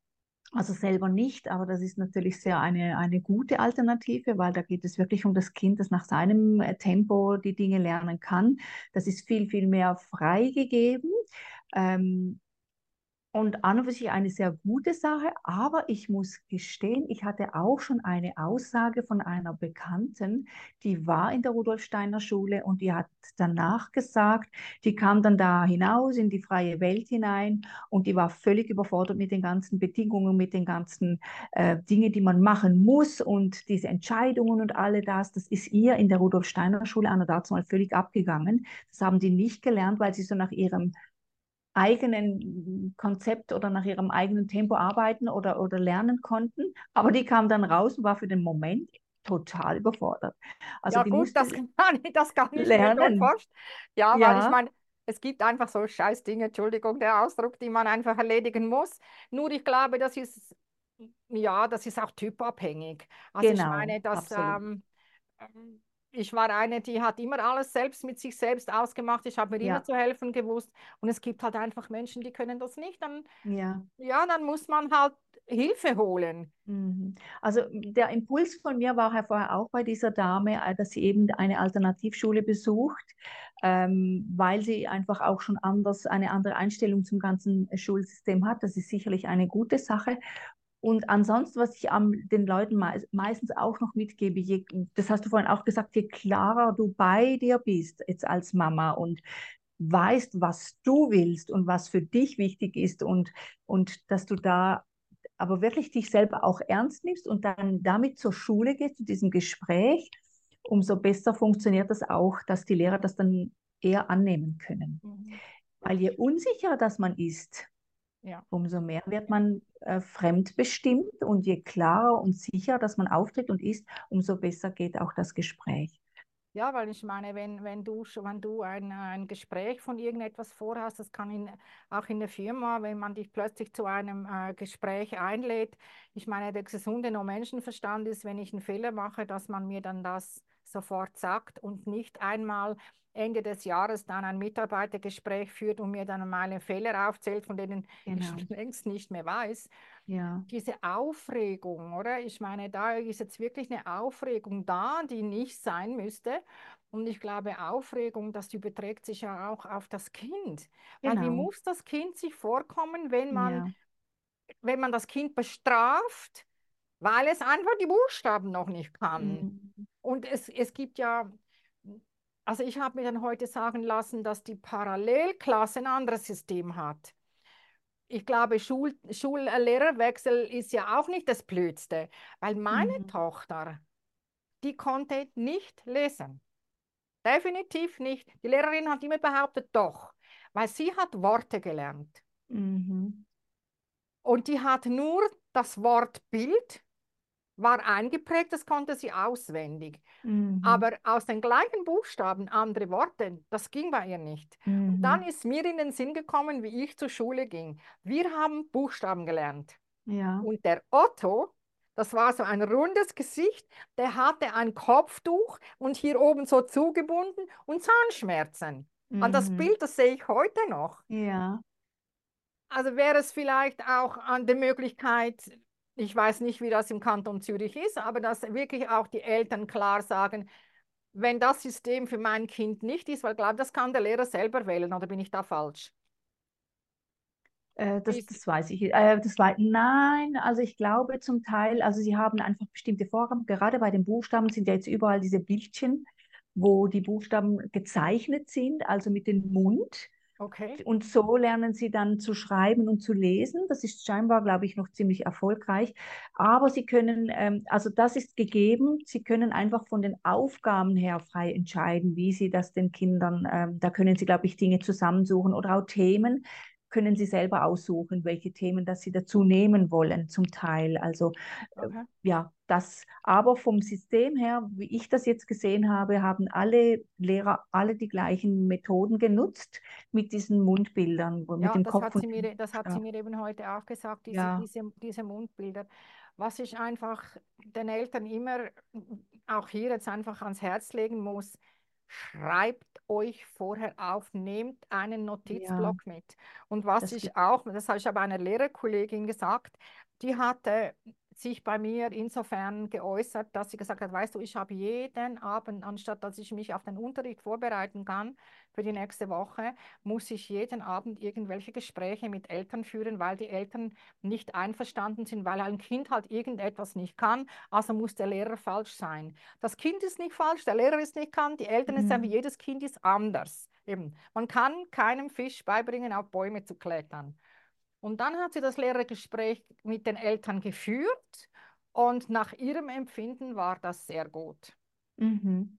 [0.53, 4.85] also selber nicht, aber das ist natürlich sehr eine, eine gute Alternative, weil da geht
[4.85, 8.57] es wirklich um das Kind, das nach seinem äh, Tempo die Dinge lernen kann.
[8.93, 11.11] Das ist viel, viel mehr freigegeben.
[11.75, 12.39] Ähm,
[13.37, 17.53] und an und für sich eine sehr gute Sache, aber ich muss gestehen, ich hatte
[17.53, 20.47] auch schon eine Aussage von einer Bekannten,
[20.83, 23.05] die war in der Rudolf Steiner Schule und die hat
[23.37, 24.49] danach gesagt,
[24.83, 29.17] die kam dann da hinaus in die freie Welt hinein und die war völlig überfordert
[29.17, 31.19] mit den ganzen Bedingungen, mit den ganzen
[31.51, 35.95] äh, Dingen, die man machen muss und diese Entscheidungen und alle das, das ist ihr
[35.97, 38.65] in der Rudolf Steiner Schule an dazu mal völlig abgegangen.
[38.89, 40.93] Das haben die nicht gelernt, weil sie so nach ihrem
[41.77, 46.73] eigenen Konzept oder nach ihrem eigenen Tempo arbeiten oder, oder lernen konnten.
[46.93, 48.89] Aber die kam dann raus und war für den Moment
[49.23, 50.35] total überfordert.
[50.81, 53.19] Also ja gut, das kann, ich, das kann ich lernen.
[53.19, 53.35] mir
[53.95, 54.69] Ja, ja, weil ich meine,
[55.05, 58.99] es gibt einfach so scheiß Dinge, Entschuldigung, der Ausdruck, die man einfach erledigen muss.
[59.31, 60.55] Nur ich glaube, das ist,
[61.29, 63.07] ja, das ist auch typabhängig.
[63.33, 64.83] Also genau, ich meine, dass ähm,
[66.11, 69.25] ich war eine, die hat immer alles selbst mit sich selbst ausgemacht.
[69.25, 69.75] Ich habe mir ja.
[69.75, 70.71] immer zu helfen gewusst.
[70.99, 73.01] Und es gibt halt einfach Menschen, die können das nicht.
[73.01, 73.81] Dann, ja.
[73.97, 75.13] ja, dann muss man halt
[75.45, 76.51] Hilfe holen.
[76.65, 77.15] Mhm.
[77.41, 81.03] Also der Impuls von mir war ja vorher auch bei dieser Dame, äh, dass sie
[81.03, 83.15] eben eine Alternativschule besucht,
[83.63, 88.61] ähm, weil sie einfach auch schon anders eine andere Einstellung zum ganzen Schulsystem hat.
[88.61, 90.17] Das ist sicherlich eine gute Sache.
[90.79, 95.25] Und ansonsten, was ich am, den Leuten me meistens auch noch mitgebe, je, das hast
[95.25, 99.21] du vorhin auch gesagt, je klarer du bei dir bist, jetzt als Mama und
[99.79, 103.31] weißt, was du willst und was für dich wichtig ist und,
[103.65, 104.83] und dass du da
[105.37, 109.29] aber wirklich dich selber auch ernst nimmst und dann damit zur Schule gehst, zu diesem
[109.29, 110.09] Gespräch,
[110.63, 114.99] umso besser funktioniert das auch, dass die Lehrer das dann eher annehmen können.
[115.03, 115.33] Mhm.
[115.79, 117.67] Weil je unsicherer das man ist,
[118.27, 118.43] ja.
[118.49, 123.61] Umso mehr wird man äh, fremdbestimmt und je klarer und sicher, dass man auftritt und
[123.61, 125.99] ist, umso besser geht auch das Gespräch.
[126.53, 130.97] Ja, weil ich meine, wenn, wenn du, wenn du ein, ein Gespräch von irgendetwas vorhast,
[130.97, 131.51] das kann in,
[131.91, 135.77] auch in der Firma, wenn man dich plötzlich zu einem äh, Gespräch einlädt.
[136.15, 139.81] Ich meine, der gesunde No Menschenverstand ist, wenn ich einen Fehler mache, dass man mir
[139.81, 142.75] dann das sofort sagt und nicht einmal
[143.17, 147.87] Ende des Jahres dann ein Mitarbeitergespräch führt und mir dann meine Fehler aufzählt, von denen
[148.05, 148.25] genau.
[148.37, 149.69] ich längst nicht mehr weiß.
[150.05, 150.43] Ja.
[150.51, 152.19] Diese Aufregung, oder?
[152.19, 156.41] Ich meine, da ist jetzt wirklich eine Aufregung da, die nicht sein müsste.
[156.91, 160.69] Und ich glaube, Aufregung, das überträgt sich ja auch auf das Kind.
[161.01, 161.15] Genau.
[161.15, 161.43] Weil wie genau.
[161.43, 164.55] muss das Kind sich vorkommen, wenn man, ja.
[164.61, 166.45] wenn man das Kind bestraft,
[166.99, 169.27] weil es einfach die Buchstaben noch nicht kann.
[169.75, 169.87] Mhm.
[170.07, 171.29] Und es, es gibt ja,
[172.45, 177.13] also ich habe mir dann heute sagen lassen, dass die Parallelklasse ein anderes System hat.
[178.09, 183.07] ich glaube, Schul Schullehrerwechsel ist ja auch nicht das Blödste, weil meine Mhm.
[183.07, 183.79] Tochter,
[184.63, 186.41] die konnte nicht lesen.
[187.25, 188.29] Definitiv nicht.
[188.43, 190.13] Die Lehrerin hat immer behauptet, doch,
[190.53, 192.23] weil sie hat Worte gelernt.
[192.47, 193.25] Mhm.
[194.21, 195.21] Und die hat nur
[195.53, 196.83] das Wort Bild,
[197.57, 199.99] war eingeprägt, das konnte sie auswendig.
[200.23, 200.61] Mhm.
[200.63, 204.57] Aber aus den gleichen Buchstaben andere Worte, das ging bei ihr nicht.
[204.65, 205.27] Und dann Mhm.
[205.27, 207.79] ist mir in den Sinn gekommen, wie ich zur Schule ging.
[208.03, 209.75] Wir haben Buchstaben gelernt.
[210.05, 210.39] Ja.
[210.39, 211.53] Und der Otto,
[211.95, 213.67] das war so ein rundes Gesicht,
[213.97, 218.87] der hatte ein Kopftuch und hier oben so zugebunden und Zahnschmerzen.
[219.19, 219.57] An das Mhm.
[219.57, 221.01] Bild, das sehe ich heute noch.
[221.07, 221.61] Ja.
[222.69, 225.41] Also wäre es vielleicht auch an der Möglichkeit,
[225.97, 229.67] ich weiß nicht, wie das im Kanton Zürich ist, aber dass wirklich auch die Eltern
[229.67, 230.49] klar sagen,
[231.13, 234.25] wenn das System für mein Kind nicht ist, weil ich glaube, das kann der Lehrer
[234.25, 235.91] selber wählen, oder bin ich da falsch?
[237.75, 238.83] Äh, das, das weiß ich.
[238.83, 243.45] Äh, das war, nein, also ich glaube zum Teil, also sie haben einfach bestimmte Vorgaben.
[243.45, 246.05] Gerade bei den Buchstaben sind ja jetzt überall diese Bildchen,
[246.55, 250.09] wo die Buchstaben gezeichnet sind, also mit dem Mund.
[250.39, 253.61] Okay, Und so lernen sie dann zu schreiben und zu lesen.
[253.69, 255.93] Das ist scheinbar, glaube ich, noch ziemlich erfolgreich.
[256.35, 261.19] Aber sie können, ähm, also das ist gegeben, sie können einfach von den Aufgaben her
[261.19, 265.53] frei entscheiden, wie sie das den Kindern, ähm, da können sie, glaube ich, Dinge zusammensuchen
[265.53, 266.45] oder auch Themen
[266.89, 270.97] können sie selber aussuchen, welche Themen das sie dazu nehmen wollen, zum Teil.
[270.97, 271.33] Also
[271.81, 272.07] äh, okay.
[272.23, 277.63] ja, das, aber vom System her, wie ich das jetzt gesehen habe, haben alle Lehrer
[277.71, 282.27] alle die gleichen Methoden genutzt mit diesen Mundbildern, mit Ja, dem das Kopf hat sie
[282.27, 282.99] mir, das hat sie Buchstaben.
[282.99, 285.87] mir eben heute auch gesagt, diese, Ja, diese, diese Mundbilder.
[286.35, 287.23] Was ich einfach
[287.65, 288.69] den Eltern immer,
[289.47, 291.57] auch hier jetzt einfach ans Herz legen muss,
[292.07, 296.35] schreibt euch vorher auf, nehmt einen ja, Notizblock mit.
[296.67, 299.77] Und was das ich auch, das habe ich aber einer Lehrerkollegin gesagt,
[300.21, 300.93] die hatte
[301.39, 305.83] sich bei mir insofern geäußert, dass sie gesagt hat, weißt du, ich habe jeden Abend,
[305.83, 308.35] anstatt dass ich mich auf den Unterricht vorbereiten kann
[308.73, 313.49] für die nächste Woche, muss ich jeden Abend irgendwelche Gespräche mit Eltern führen, weil die
[313.49, 318.57] Eltern nicht einverstanden sind, weil ein Kind halt irgendetwas nicht kann, also muss der Lehrer
[318.57, 319.35] falsch sein.
[319.59, 322.31] Das Kind ist nicht falsch, der Lehrer ist nicht kann, die Eltern ist einfach, Mhm.
[322.31, 323.69] jedes Kind ist anders.
[323.85, 324.15] Eben.
[324.33, 327.37] Man kann keinem Fisch beibringen, auf Bäume zu klettern.
[328.07, 331.49] Und dann hat sie das Lehrergespräch mit den Eltern geführt
[331.91, 334.77] und nach ihrem Empfinden war das sehr gut.
[335.17, 335.77] Mhm.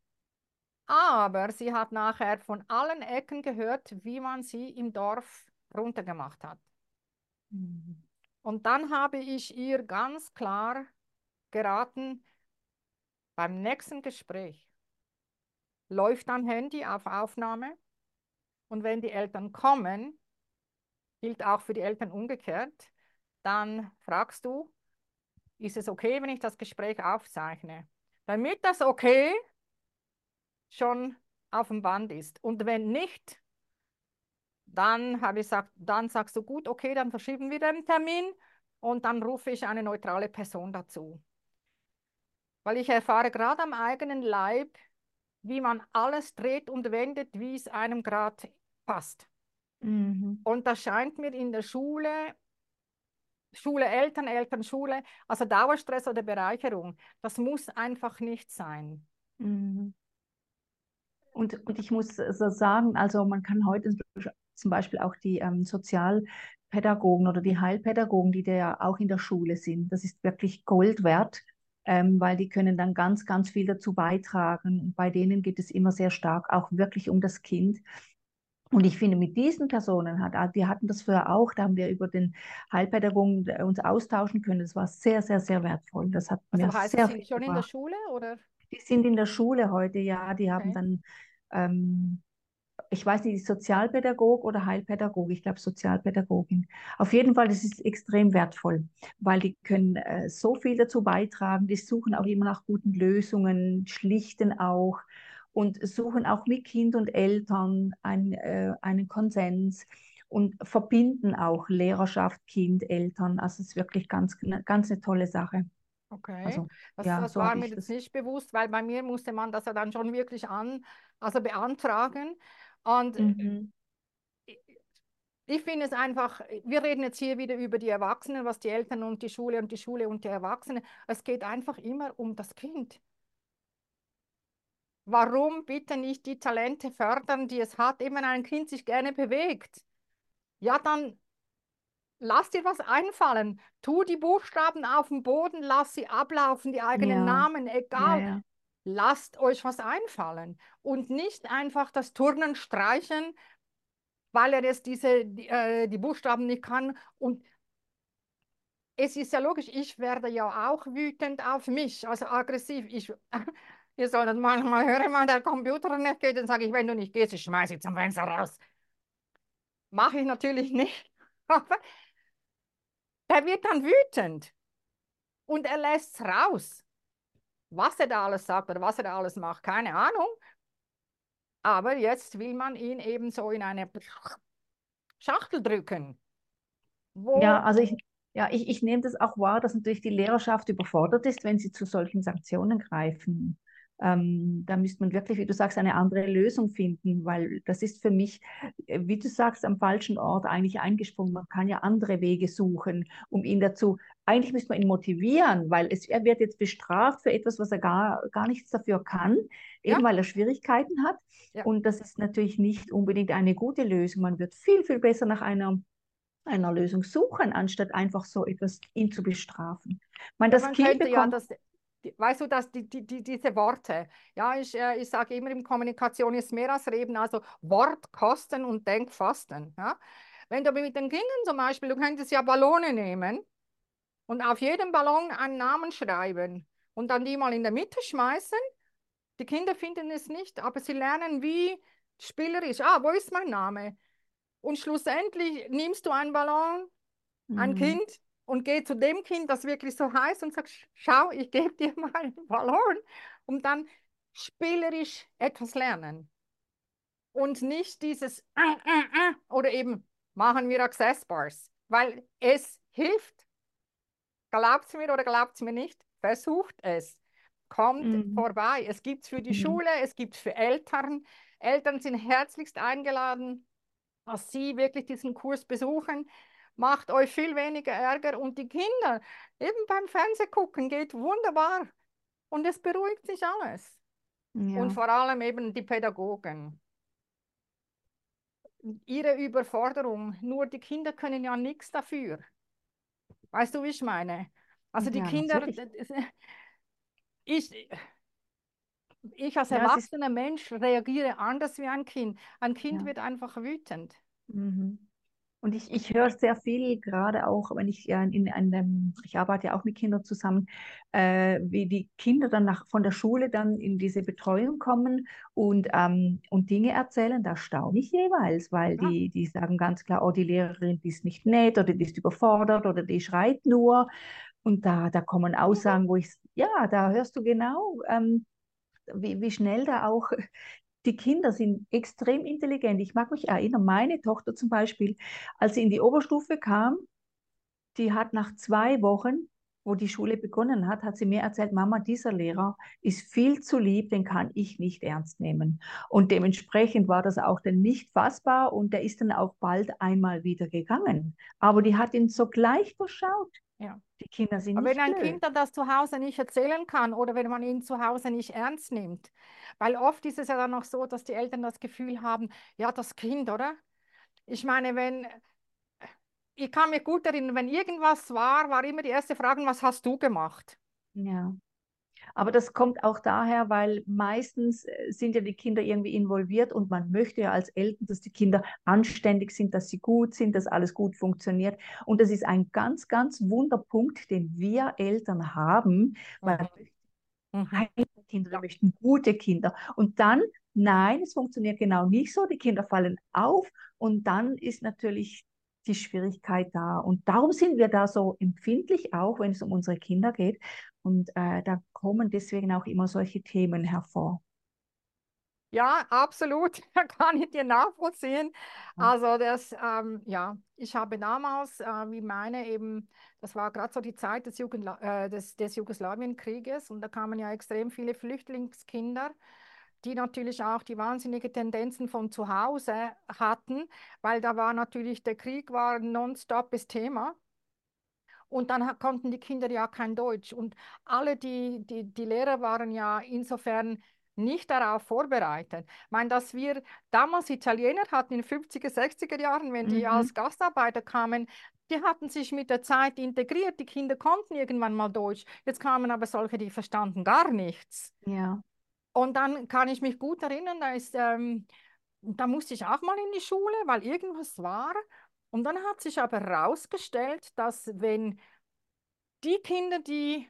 [0.85, 6.59] Aber sie hat nachher von allen Ecken gehört, wie man sie im Dorf runtergemacht hat.
[7.49, 8.03] Mhm.
[8.43, 10.85] Und dann habe ich ihr ganz klar
[11.51, 12.23] geraten,
[13.37, 14.71] beim nächsten Gespräch
[15.89, 17.75] läuft dein Handy auf Aufnahme
[18.69, 20.19] und wenn die Eltern kommen,
[21.21, 22.93] gilt auch für die Eltern umgekehrt,
[23.43, 24.73] dann fragst du,
[25.59, 27.89] ist es okay, wenn ich das Gespräch aufzeichne?
[28.27, 29.33] Damit das okay
[30.71, 31.17] schon
[31.51, 32.43] auf dem Band ist.
[32.43, 33.43] Und wenn nicht,
[34.67, 38.33] dann habe ich gesagt, dann sagst du gut, okay, dann verschieben wir den Termin
[38.81, 41.21] und dann rufe ich eine neutrale Person dazu.
[42.65, 44.77] Weil ich erfahre gerade am eigenen Leib,
[45.43, 48.53] wie man alles dreht und wendet, wie es einem gerade
[48.85, 49.29] passt.
[49.81, 50.41] Mhm.
[50.45, 52.09] Und das scheint mir in der Schule,
[53.53, 59.07] Schule, Eltern, Eltern, Schule, also Dauerstress oder Bereicherung, das muss einfach nicht sein.
[59.39, 59.95] Mhm.
[61.33, 63.95] Und, und ich muss so sagen, also man kann heute
[64.55, 69.19] zum Beispiel auch die ähm, Sozialpädagogen oder die Heilpädagogen, die da ja auch in der
[69.19, 71.43] Schule sind, das ist wirklich Gold wert,
[71.85, 74.81] ähm, weil die können dann ganz, ganz viel dazu beitragen.
[74.81, 77.79] Und bei denen geht es immer sehr stark auch wirklich um das Kind.
[78.71, 81.89] Und ich finde, mit diesen Personen hat, wir hatten das früher auch, da haben wir
[81.89, 82.35] über den
[82.73, 84.61] Heilpädagogen äh, uns austauschen können.
[84.61, 86.11] Das war sehr, sehr, sehr wertvoll.
[86.11, 87.63] Das hat Also mir heißt sehr sind schon in der gebracht.
[87.63, 88.39] Schule oder?
[88.73, 90.73] Die sind in der Schule heute, ja, die haben Okay.
[90.73, 91.03] dann,
[91.53, 92.23] ähm,
[92.91, 96.69] ich weiß nicht, Sozialpädagog oder Heilpädagog, ich glaube Sozialpädagogin.
[96.99, 98.89] Auf jeden Fall, das ist extrem wertvoll,
[99.21, 103.87] weil die können äh, so viel dazu beitragen, die suchen auch immer nach guten Lösungen,
[103.87, 104.99] schlichten auch
[105.53, 109.87] und suchen auch mit Kind und Eltern ein, äh, einen Konsens
[110.29, 113.39] und verbinden auch Lehrerschaft, Kind, Eltern.
[113.39, 115.65] Also es ist wirklich ganz, ganz eine tolle Sache.
[116.11, 117.89] Okay, Also das, ja, das so war mir jetzt das.
[117.89, 120.85] nicht bewusst, weil bei mir musste man das ja dann schon wirklich an,
[121.21, 122.35] also beantragen.
[122.83, 123.73] Und Mhm.
[124.47, 124.59] ich,
[125.47, 129.03] ich finde es einfach, wir reden jetzt hier wieder über die Erwachsenen, was die Eltern
[129.03, 130.85] und die Schule und die Schule und die Erwachsenen.
[131.07, 133.01] Es geht einfach immer um das Kind.
[135.11, 139.83] Warum bitte nicht die Talente fördern, die es hat, eben ein Kind sich gerne bewegt?
[140.61, 141.19] Ja, dann
[142.19, 143.61] lass dir was einfallen.
[143.83, 148.19] Tu die Buchstaben auf dem Boden, lass sie ablaufen, die eigenen Ja, Namen, ja, egal.
[148.19, 148.43] ja.
[148.85, 153.35] Lasst euch was einfallen und nicht einfach das Turnen streichen,
[154.33, 156.97] weil er jetzt diese, die, äh, die Buchstaben nicht kann.
[157.19, 157.43] Und
[158.97, 162.87] es ist ja logisch, ich werde ja auch wütend auf mich, also aggressiv.
[162.89, 163.13] Ich,
[163.99, 167.13] ihr solltet manchmal hören, wenn der Computer nicht geht, dann sage ich, wenn du nicht
[167.13, 168.59] gehst, ich schmeiße dich zum Fenster raus.
[169.91, 171.13] Mache ich natürlich nicht.
[171.49, 171.77] Aber
[173.31, 174.55] der wird dann wütend
[175.47, 176.85] und er lässt es raus.
[177.71, 180.29] Was er da alles sagt oder was er da alles macht, keine Ahnung.
[181.63, 183.91] Aber jetzt will man ihn eben so in eine
[185.19, 186.19] Schachtel drücken,
[187.35, 187.95] Ja, also ich,
[188.35, 191.73] ja, ich, ich nehme das auch wahr, dass natürlich die Lehrerschaft überfordert ist, wenn sie
[191.73, 193.59] zu solchen Sanktionen greifen.
[194.01, 198.01] Ähm, da müsste man wirklich, wie du sagst, eine andere Lösung finden, weil das ist
[198.01, 198.41] für mich,
[198.87, 201.33] äh, wie du sagst, am falschen Ort eigentlich eingesprungen.
[201.33, 205.89] Man kann ja andere Wege suchen, um ihn dazu, eigentlich müsste man ihn motivieren, weil
[205.91, 209.37] es, er wird jetzt bestraft für etwas, was er gar, gar nichts dafür kann,
[209.83, 211.17] eben ja, weil er Schwierigkeiten hat.
[211.55, 211.65] ja.
[211.65, 214.23] Und das ist natürlich nicht unbedingt eine gute Lösung.
[214.23, 215.79] Man wird viel, viel besser nach einer
[216.45, 220.01] einer Lösung suchen, anstatt einfach so etwas ihn zu bestrafen.
[220.15, 221.49] Ich meine, Ja, das man Kind könnte ja bekommt, das,
[222.17, 225.65] weißt du, dass die, die, die, diese Worte, ja, ich, äh, ich sage immer, in
[225.65, 229.75] Kommunikation ist mehr als Reden, also Wort, Kosten und Denkfasten.
[229.77, 229.99] Ja?
[230.49, 233.41] Wenn du mit den Kindern zum Beispiel, du könntest ja Ballone nehmen
[234.27, 238.59] und auf jedem Ballon einen Namen schreiben und dann die mal in der Mitte schmeißen.
[239.39, 241.81] Die Kinder finden es nicht, aber sie lernen, wie
[242.19, 243.97] spielerisch, ah, wo ist mein Name?
[244.61, 246.89] Und schlussendlich nimmst du einen Ballon,
[247.55, 247.77] ein Mhm.
[247.77, 251.75] Kind und geh zu dem Kind, das wirklich so heißt und sagst, schau, ich gebe
[251.75, 252.97] dir mal einen Ballon,
[253.45, 253.87] um dann
[254.33, 256.31] spielerisch etwas lernen.
[257.33, 263.47] Und nicht dieses äh, äh, äh, oder eben machen wir Access Bars, weil es hilft.
[264.51, 267.19] Glaubt es mir oder glaubt es mir nicht, versucht es.
[267.69, 268.35] Kommt Mhm.
[268.35, 268.87] vorbei.
[268.89, 269.55] Es gibt es für die Mhm.
[269.55, 271.23] Schule, es gibt es für Eltern.
[271.59, 273.67] Eltern sind herzlichst eingeladen,
[274.25, 276.29] dass sie wirklich diesen Kurs besuchen.
[276.79, 279.21] Macht euch viel weniger Ärger und die Kinder
[279.59, 281.89] eben beim Fernsehgucken geht wunderbar
[282.51, 283.99] und es beruhigt sich alles.
[284.55, 286.81] Und Ja, vor allem eben die Pädagogen.
[289.07, 292.39] Ihre Überforderung, nur die Kinder können ja nichts dafür.
[293.51, 294.49] Weißt du, wie ich meine?
[294.93, 296.09] Also die ja, Kinder, natürlich.
[297.45, 297.89] ich,
[299.35, 302.39] ich als Ja, erwachsener Mensch reagiere anders wie ein Kind.
[302.61, 304.15] Ein Kind wird einfach wütend.
[304.47, 305.08] Mhm.
[305.61, 309.67] Und ich, ich höre sehr viel, gerade auch, wenn ich ja in einem, ich arbeite
[309.69, 310.67] ja auch mit Kindern zusammen,
[311.11, 315.89] äh, wie die Kinder dann nach, von der Schule dann in diese Betreuung kommen und,
[315.93, 317.43] ähm, und Dinge erzählen.
[317.43, 319.09] Da staune ich jeweils, weil Ja.
[319.09, 322.17] die, die sagen ganz klar, oh, die Lehrerin, die ist nicht nett oder die ist
[322.19, 324.07] überfordert oder die schreit nur.
[324.63, 328.47] Und da, da kommen Aussagen, wo ich, ja, da hörst du genau, ähm,
[329.15, 330.31] wie, wie schnell da auch
[331.07, 333.01] die Kinder sind extrem intelligent.
[333.01, 335.17] Ich mag mich erinnern, meine Tochter zum Beispiel,
[335.59, 336.99] als sie in die Oberstufe kam,
[337.97, 339.49] die hat nach zwei Wochen,
[339.89, 343.79] wo die Schule begonnen hat, hat sie mir erzählt, Mama, dieser Lehrer ist viel zu
[343.79, 345.81] lieb, den kann ich nicht ernst nehmen.
[346.09, 350.45] Und dementsprechend war das auch dann nicht fassbar und der ist dann auch bald einmal
[350.45, 351.37] wieder gegangen.
[351.59, 353.51] Aber die hat ihn sogleich durchschaut.
[353.79, 353.99] Ja.
[354.21, 355.25] Die Kinder sind Aber wenn ein blöd.
[355.25, 358.51] Kind dann das zu Hause nicht erzählen kann oder wenn man ihn zu Hause nicht
[358.51, 359.31] ernst nimmt,
[359.79, 362.93] weil oft ist es ja dann noch so, dass die Eltern das Gefühl haben, ja,
[362.93, 363.75] das Kind, oder?
[364.47, 365.27] Ich meine, wenn,
[366.59, 370.05] ich kann mich gut erinnern, wenn irgendwas war, war immer die erste Frage, was hast
[370.07, 370.79] du gemacht?
[371.15, 371.55] Ja.
[372.35, 376.91] Aber das kommt auch daher, weil meistens äh, sind ja die Kinder irgendwie involviert und
[376.91, 380.67] man möchte ja als Eltern, dass die Kinder anständig sind, dass sie gut sind, dass
[380.69, 381.79] alles gut funktioniert.
[382.07, 386.69] Und das ist ein ganz, ganz Wunderpunkt, den wir Eltern haben, weil
[387.53, 387.69] Mhm.
[387.71, 387.89] Mhm.
[388.29, 389.75] Kinder, wir möchten gute Kinder.
[389.97, 390.43] Und dann,
[390.75, 392.47] nein, es funktioniert genau nicht so.
[392.47, 393.67] Die Kinder fallen auf
[393.99, 395.45] und dann ist natürlich
[395.87, 396.99] die Schwierigkeit da.
[396.99, 400.61] Und darum sind wir da so empfindlich, auch wenn es um unsere Kinder geht.
[401.03, 404.43] Und äh, da kommen deswegen auch immer solche Themen hervor.
[405.71, 406.81] Ja, absolut,
[407.19, 408.53] kann ich dir nachvollziehen.
[408.97, 413.09] Also das, ähm, ja, ich habe damals, äh, wie meine eben,
[413.41, 417.39] das war gerade so die Zeit des, Jugend, äh, des, des Jugoslawienkrieges und da kamen
[417.39, 419.31] ja extrem viele Flüchtlingskinder,
[420.05, 423.89] die natürlich auch die wahnsinnige Tendenzen von zu Hause hatten,
[424.23, 427.35] weil da war natürlich, der Krieg war nonstopes Thema.
[428.49, 430.53] Und dann konnten die Kinder ja kein Deutsch.
[430.53, 430.75] Und
[431.05, 434.03] alle die, die, die Lehrer waren ja insofern
[434.37, 435.85] nicht darauf vorbereitet.
[435.89, 440.07] Ich meine, dass wir damals Italiener hatten in den 50er, 60er Jahren, wenn die Mhm.
[440.07, 441.49] als Gastarbeiter kamen,
[441.91, 443.81] die hatten sich mit der Zeit integriert.
[443.81, 445.45] Die Kinder konnten irgendwann mal Deutsch.
[445.67, 448.15] Jetzt kamen aber solche, die verstanden gar nichts.
[448.27, 448.63] Ja.
[449.19, 451.67] Und dann kann ich mich gut erinnern, da ist, ähm,
[452.21, 454.95] da musste ich auch mal in die Schule, weil irgendwas war.
[455.51, 458.39] Und dann hat sich aber herausgestellt, dass wenn
[459.43, 460.49] die Kinder, die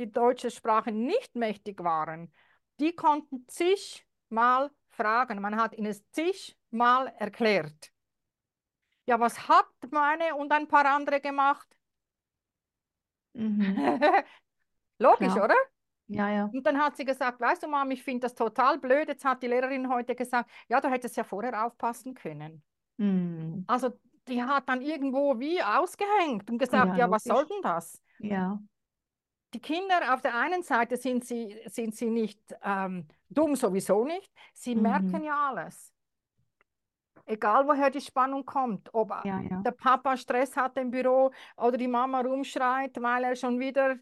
[0.00, 2.34] die deutsche Sprache nicht mächtig waren,
[2.80, 5.40] die konnten zigmal fragen.
[5.40, 7.92] Man hat ihnen zigmal erklärt.
[9.04, 11.68] Ja, was hat meine und ein paar andere gemacht?
[13.34, 13.76] Mhm.
[14.98, 15.44] Logisch, Klar.
[15.44, 15.75] oder?
[16.08, 16.44] Ja, ja.
[16.52, 19.08] Und dann hat sie gesagt, weißt du, Mom, ich finde das total blöd.
[19.08, 22.62] Jetzt hat die Lehrerin heute gesagt, ja, du hättest ja vorher aufpassen können.
[22.96, 23.64] Mhm.
[23.66, 23.90] Also
[24.28, 28.00] die hat dann irgendwo wie ausgehängt und gesagt, Ja, ja, was soll denn das?
[28.18, 28.60] Ja.
[29.54, 34.30] Die Kinder auf der einen Seite sind sie, sind sie nicht ähm, dumm, sowieso nicht.
[34.52, 34.82] Sie Mhm.
[34.82, 35.92] merken ja alles.
[37.28, 39.60] Egal woher die Spannung kommt, ob Ja, ja.
[39.62, 43.96] der Papa Stress hat im Büro oder die Mama rumschreit, weil er schon wieder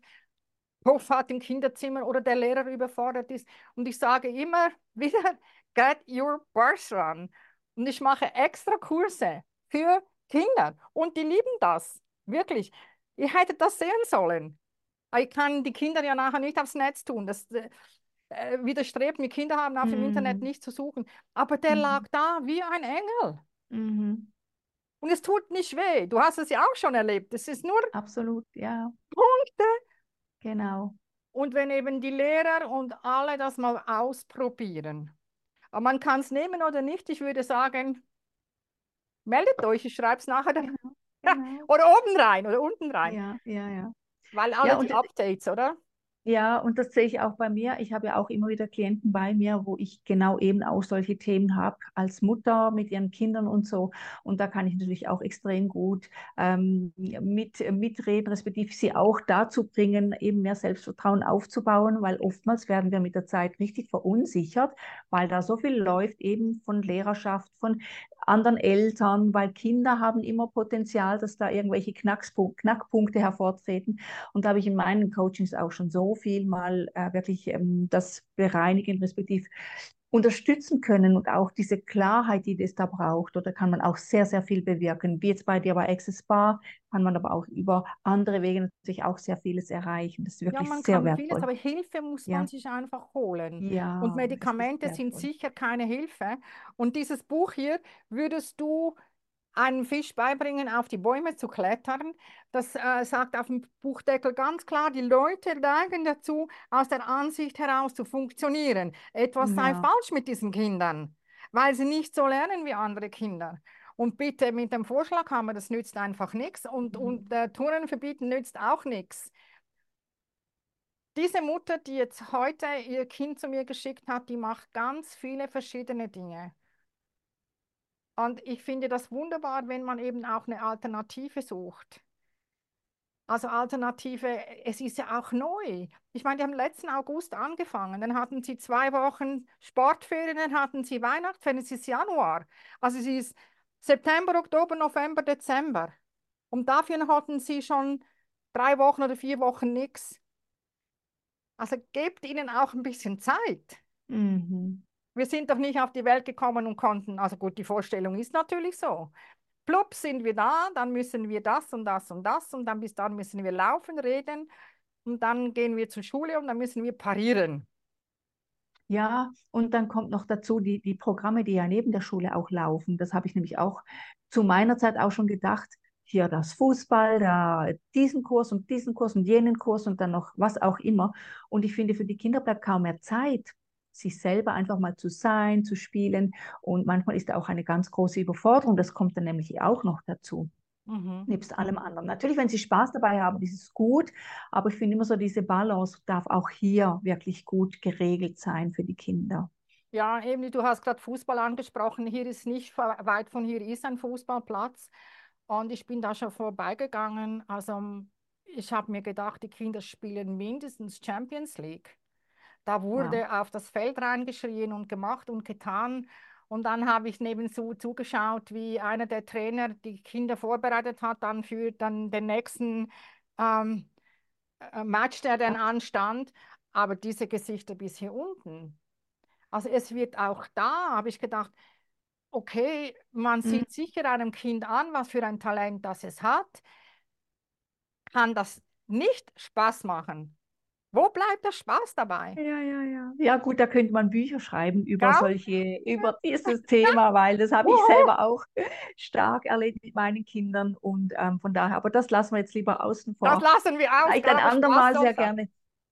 [0.84, 3.46] Hat im Kinderzimmer oder der Lehrer überfordert ist.
[3.74, 5.38] Und ich sage immer wieder,
[5.74, 7.30] get your bars run.
[7.74, 12.00] Und ich mache extra Kurse für Kinder und die lieben das.
[12.26, 12.70] Wirklich.
[13.16, 14.58] Ihr hättet das sehen sollen.
[15.16, 17.26] Ich kann die Kinder ja nachher nicht aufs Netz tun.
[17.26, 17.46] Das
[18.30, 19.28] äh, widerstrebt mir.
[19.28, 20.42] Kinder haben auf dem Internet Mhm.
[20.44, 21.06] nicht zu suchen.
[21.34, 21.80] Aber der Mhm.
[21.82, 23.38] lag da wie ein Engel.
[23.68, 24.32] Mhm.
[25.00, 26.06] Und es tut nicht weh.
[26.06, 27.34] Du hast es ja auch schon erlebt.
[27.34, 29.64] Es ist nur Absolut, ja, Punkte.
[30.44, 30.94] Genau.
[31.32, 35.10] Und wenn eben die Lehrer und alle das mal ausprobieren.
[35.72, 37.10] Aber man kann es nehmen oder nicht.
[37.10, 38.04] Ich würde sagen,
[39.24, 40.72] meldet euch, ich schreibe es nachher Genau,
[41.22, 41.64] genau.
[41.68, 43.14] oder oben rein oder unten rein.
[43.14, 43.92] Ja, ja, ja.
[44.32, 45.76] Weil alle Ja, die Updates, oder?
[46.26, 47.76] Ja, und das sehe ich auch bei mir.
[47.80, 51.18] Ich habe ja auch immer wieder Klienten bei mir, wo ich genau eben auch solche
[51.18, 53.90] Themen habe, als Mutter mit ihren Kindern und so.
[54.22, 56.08] Und da kann ich natürlich auch extrem gut
[56.38, 62.90] ähm, mit, mitreden, respektive sie auch dazu bringen, eben mehr Selbstvertrauen aufzubauen, weil oftmals werden
[62.90, 64.74] wir mit der Zeit richtig verunsichert,
[65.10, 67.82] weil da so viel läuft, eben von Lehrerschaft, von
[68.26, 74.00] anderen Eltern, weil Kinder haben immer Potenzial, dass da irgendwelche Knackspunkte, Knackpunkte hervortreten.
[74.32, 77.88] Und da habe ich in meinen Coachings auch schon so viel mal äh, wirklich ähm,
[77.90, 79.48] das bereinigen, respektive
[80.10, 83.36] unterstützen können und auch diese Klarheit, die das da braucht.
[83.36, 85.20] Oder kann man auch sehr, sehr viel bewirken.
[85.22, 86.60] Wie jetzt bei dir bei Access Bar,
[86.92, 90.24] kann man aber auch über andere Wege natürlich auch sehr vieles erreichen.
[90.24, 91.42] Das ist Ja, wirklich man sehr kann vieles, wertvoll.
[91.42, 92.30] aber Hilfe muss Ja.
[92.30, 93.64] man sich einfach holen.
[93.70, 96.36] Ja, Und Medikamente sind sicher keine Hilfe.
[96.76, 98.94] Und dieses Buch hier würdest du
[99.54, 102.14] einem Fisch beibringen, auf die Bäume zu klettern.
[102.52, 107.58] Das äh, sagt auf dem Buchdeckel ganz klar, die Leute neigen dazu, aus der Ansicht
[107.58, 108.92] heraus zu funktionieren.
[109.12, 109.74] Etwas sei Ja.
[109.74, 111.16] falsch mit diesen Kindern,
[111.52, 113.60] weil sie nicht so lernen wie andere Kinder.
[113.96, 116.66] Und bitte mit dem Vorschlaghammer, das nützt einfach nichts.
[116.66, 117.00] Und, Mhm.
[117.00, 119.30] und äh, Turnen verbieten nützt auch nichts.
[121.16, 125.48] Diese Mutter, die jetzt heute ihr Kind zu mir geschickt hat, die macht ganz viele
[125.48, 126.54] verschiedene Dinge.
[128.16, 132.02] Und ich finde das wunderbar, wenn man eben auch eine Alternative sucht.
[133.26, 135.88] Also Alternative, es ist ja auch neu.
[136.12, 140.84] Ich meine, die haben letzten August angefangen, dann hatten sie zwei Wochen Sportferien, dann hatten
[140.84, 142.46] sie Weihnachtsferien, es ist Januar.
[142.80, 143.36] Also es ist
[143.80, 145.92] September, Oktober, November, Dezember.
[146.50, 148.04] Und dafür hatten sie schon
[148.52, 150.20] drei Wochen oder vier Wochen nichts.
[151.56, 153.78] Also gebt ihnen auch ein bisschen Zeit.
[154.08, 154.84] Mhm.
[155.14, 158.32] Wir sind doch nicht auf die Welt gekommen und konnten, also gut, die Vorstellung ist
[158.32, 159.10] natürlich so.
[159.66, 162.94] Plupp sind wir da, dann müssen wir das und das und das und dann bis
[162.94, 164.50] dann müssen wir laufen, reden
[165.04, 167.66] und dann gehen wir zur Schule und dann müssen wir parieren.
[168.88, 172.50] Ja, und dann kommt noch dazu die, die Programme, die ja neben der Schule auch
[172.50, 172.98] laufen.
[172.98, 173.82] Das habe ich nämlich auch
[174.28, 175.68] zu meiner Zeit auch schon gedacht.
[176.06, 180.32] Hier das Fußball, da diesen Kurs und diesen Kurs und jenen Kurs und dann noch
[180.36, 181.12] was auch immer.
[181.48, 183.54] Und ich finde, für die Kinder bleibt kaum mehr Zeit,
[183.96, 186.32] sich selber einfach mal zu sein, zu spielen.
[186.62, 188.76] Und manchmal ist da auch eine ganz große Überforderung.
[188.76, 190.50] Das kommt dann nämlich auch noch dazu
[190.86, 191.26] Mhm.
[191.26, 192.06] nebst allem anderen.
[192.06, 194.12] Natürlich, wenn sie Spaß dabei haben, ist es gut,
[194.50, 198.84] aber ich finde immer so, diese Balance darf auch hier wirklich gut geregelt sein für
[198.84, 199.50] die Kinder.
[199.90, 202.06] Ja, eben, du hast gerade Fußball angesprochen.
[202.06, 204.90] Hier ist nicht weit von hier ist ein Fußballplatz.
[205.46, 207.48] Und ich bin da schon vorbeigegangen.
[207.48, 208.02] Also
[208.44, 211.96] ich habe mir gedacht, die Kinder spielen mindestens Champions League.
[212.64, 216.08] Da wurde auf das Feld reingeschrien und gemacht und getan.
[216.48, 221.44] Und dann habe ich nebenzu zugeschaut, wie einer der Trainer die Kinder vorbereitet hat, dann
[221.44, 222.90] für dann den nächsten
[223.38, 223.88] ähm,
[224.60, 226.32] äh, Match, der dann anstand.
[226.72, 228.78] Aber diese Gesichter bis hier unten,
[229.50, 231.50] Also es wird auch da, habe ich gedacht,
[232.30, 233.50] okay, man Mhm.
[233.50, 236.62] sieht sicher einem Kind an, was für ein Talent das es hat.
[238.12, 240.36] Kann das nicht Spaß machen?
[240.94, 242.36] Wo bleibt der Spaß dabei?
[242.36, 243.12] Ja, ja, ja.
[243.18, 245.18] Ja, gut, da könnte man Bücher schreiben über Gell?
[245.20, 248.44] solche, über dieses Thema, weil das habe ich selber auch
[248.96, 252.82] stark erlebt mit meinen Kindern und ähm, von daher, aber das lassen wir jetzt lieber
[252.84, 253.40] außen Das vor.
[253.40, 254.10] lassen wir aus.
[254.12, 255.48] Vielleicht ein andermal sehr gerne,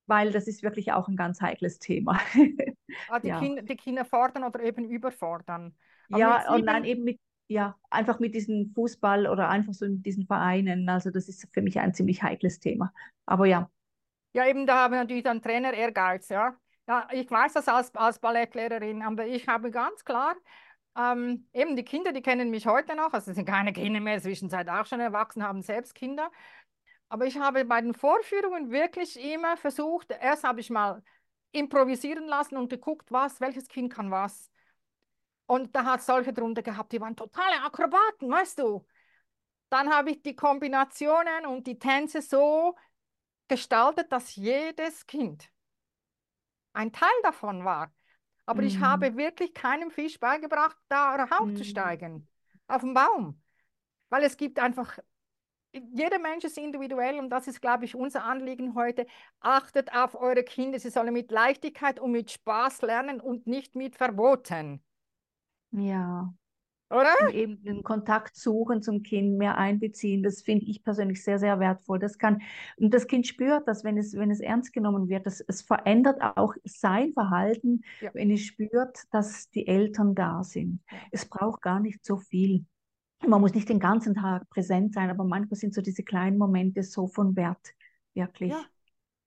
[0.06, 2.18] weil das ist wirklich auch ein ganz heikles Thema.
[3.06, 3.38] Ah, Die, Ja.
[3.38, 5.76] Kinder, die Kinder fordern oder eben überfordern.
[6.10, 10.04] Aber Ja, und sieben- eben mit, ja, einfach mit diesem Fußball oder einfach so mit
[10.06, 10.88] diesen Vereinen.
[10.88, 12.92] Also das ist für mich ein ziemlich heikles Thema.
[13.26, 13.70] Aber ja,
[14.32, 16.56] Ja, eben da haben wir natürlich dann Trainer Ehrgeiz, ja.
[16.88, 20.34] Ja, ich weiß das als, als Ballettlehrerin, aber ich habe ganz klar,
[20.96, 24.68] ähm, eben die Kinder, die kennen mich heute noch, also sind keine Kinder mehr, zwischenzeit
[24.68, 26.30] auch schon erwachsen, haben selbst Kinder.
[27.08, 31.02] Aber ich habe bei den Vorführungen wirklich immer versucht, erst habe ich mal
[31.52, 34.50] improvisieren lassen und geguckt, was, welches Kind kann was.
[35.46, 38.86] Und da hat es solche drunter gehabt, die waren totale Akrobaten, weißt du.
[39.68, 42.76] Dann habe ich die Kombinationen und die Tänze so
[43.52, 45.50] gestaltet, dass jedes Kind
[46.72, 47.92] ein Teil davon war.
[48.46, 48.80] Aber ich Mhm.
[48.80, 51.96] habe wirklich keinem Fisch beigebracht, da Mhm.
[51.96, 52.28] raufzusteigen,
[52.66, 53.40] auf den Baum.
[54.10, 54.98] Weil es gibt einfach,
[55.72, 59.06] jeder Mensch ist individuell und das ist, glaube ich, unser Anliegen heute.
[59.40, 63.96] Achtet auf eure Kinder, sie sollen mit Leichtigkeit und mit Spaß lernen und nicht mit
[63.96, 64.82] Verboten.
[65.72, 66.32] ja.
[66.92, 67.14] Oder?
[67.26, 71.58] Und eben den Kontakt suchen zum Kind, mehr einbeziehen, das finde ich persönlich sehr, sehr
[71.58, 71.98] wertvoll.
[71.98, 72.42] Das kann,
[72.76, 75.26] und das Kind spürt das, wenn es, wenn es ernst genommen wird.
[75.26, 78.10] Das, es verändert auch sein Verhalten, Ja.
[78.14, 80.80] wenn es spürt, dass die Eltern da sind.
[80.90, 80.98] Ja.
[81.10, 82.66] Es braucht gar nicht so viel.
[83.26, 86.82] Man muss nicht den ganzen Tag präsent sein, aber manchmal sind so diese kleinen Momente
[86.82, 87.74] so von Wert,
[88.14, 88.52] wirklich.
[88.52, 88.64] Ja,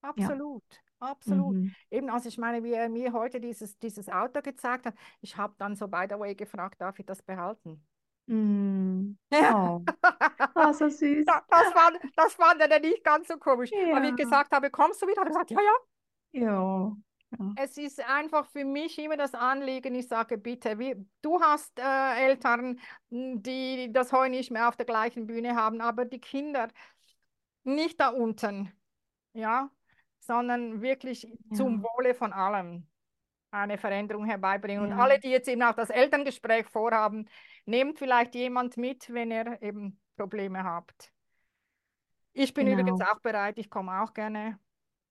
[0.01, 0.63] absolut.
[1.05, 1.55] Absolut.
[1.55, 1.75] Mhm.
[1.91, 5.53] Eben, als ich meine, wie er mir heute dieses, dieses Auto gezeigt hat, ich habe
[5.57, 7.85] dann so by the way gefragt, darf ich das behalten?
[8.27, 9.17] Mhm.
[9.31, 9.75] Ja.
[9.75, 9.83] Oh.
[10.57, 11.25] Ah, so süß.
[11.27, 13.71] Ja, das fand, das er dann nicht ganz so komisch.
[13.73, 14.09] Aber wie Ja.
[14.09, 15.21] ich gesagt habe, kommst du wieder?
[15.21, 16.41] Hat er gesagt, ja, ja.
[16.41, 16.97] Ja.
[17.31, 17.53] ja.
[17.57, 22.25] Es ist einfach für mich immer das Anliegen, ich sage, bitte, wie, du hast äh,
[22.25, 22.79] Eltern,
[23.11, 26.69] m, die das Heu nicht mehr auf der gleichen Bühne haben, aber die Kinder
[27.63, 28.71] nicht da unten,
[29.33, 29.69] ja,
[30.25, 31.83] sondern wirklich zum Ja.
[31.83, 32.87] Wohle von allem
[33.51, 34.83] eine Veränderung herbeibringen.
[34.83, 34.97] Und Ja.
[34.99, 37.29] alle, die jetzt eben auch das Elterngespräch vorhaben,
[37.65, 41.11] nehmt vielleicht jemand mit, wenn ihr eben Probleme habt.
[42.33, 43.11] Ich bin übrigens Genau.
[43.11, 44.59] auch bereit, ich komme auch gerne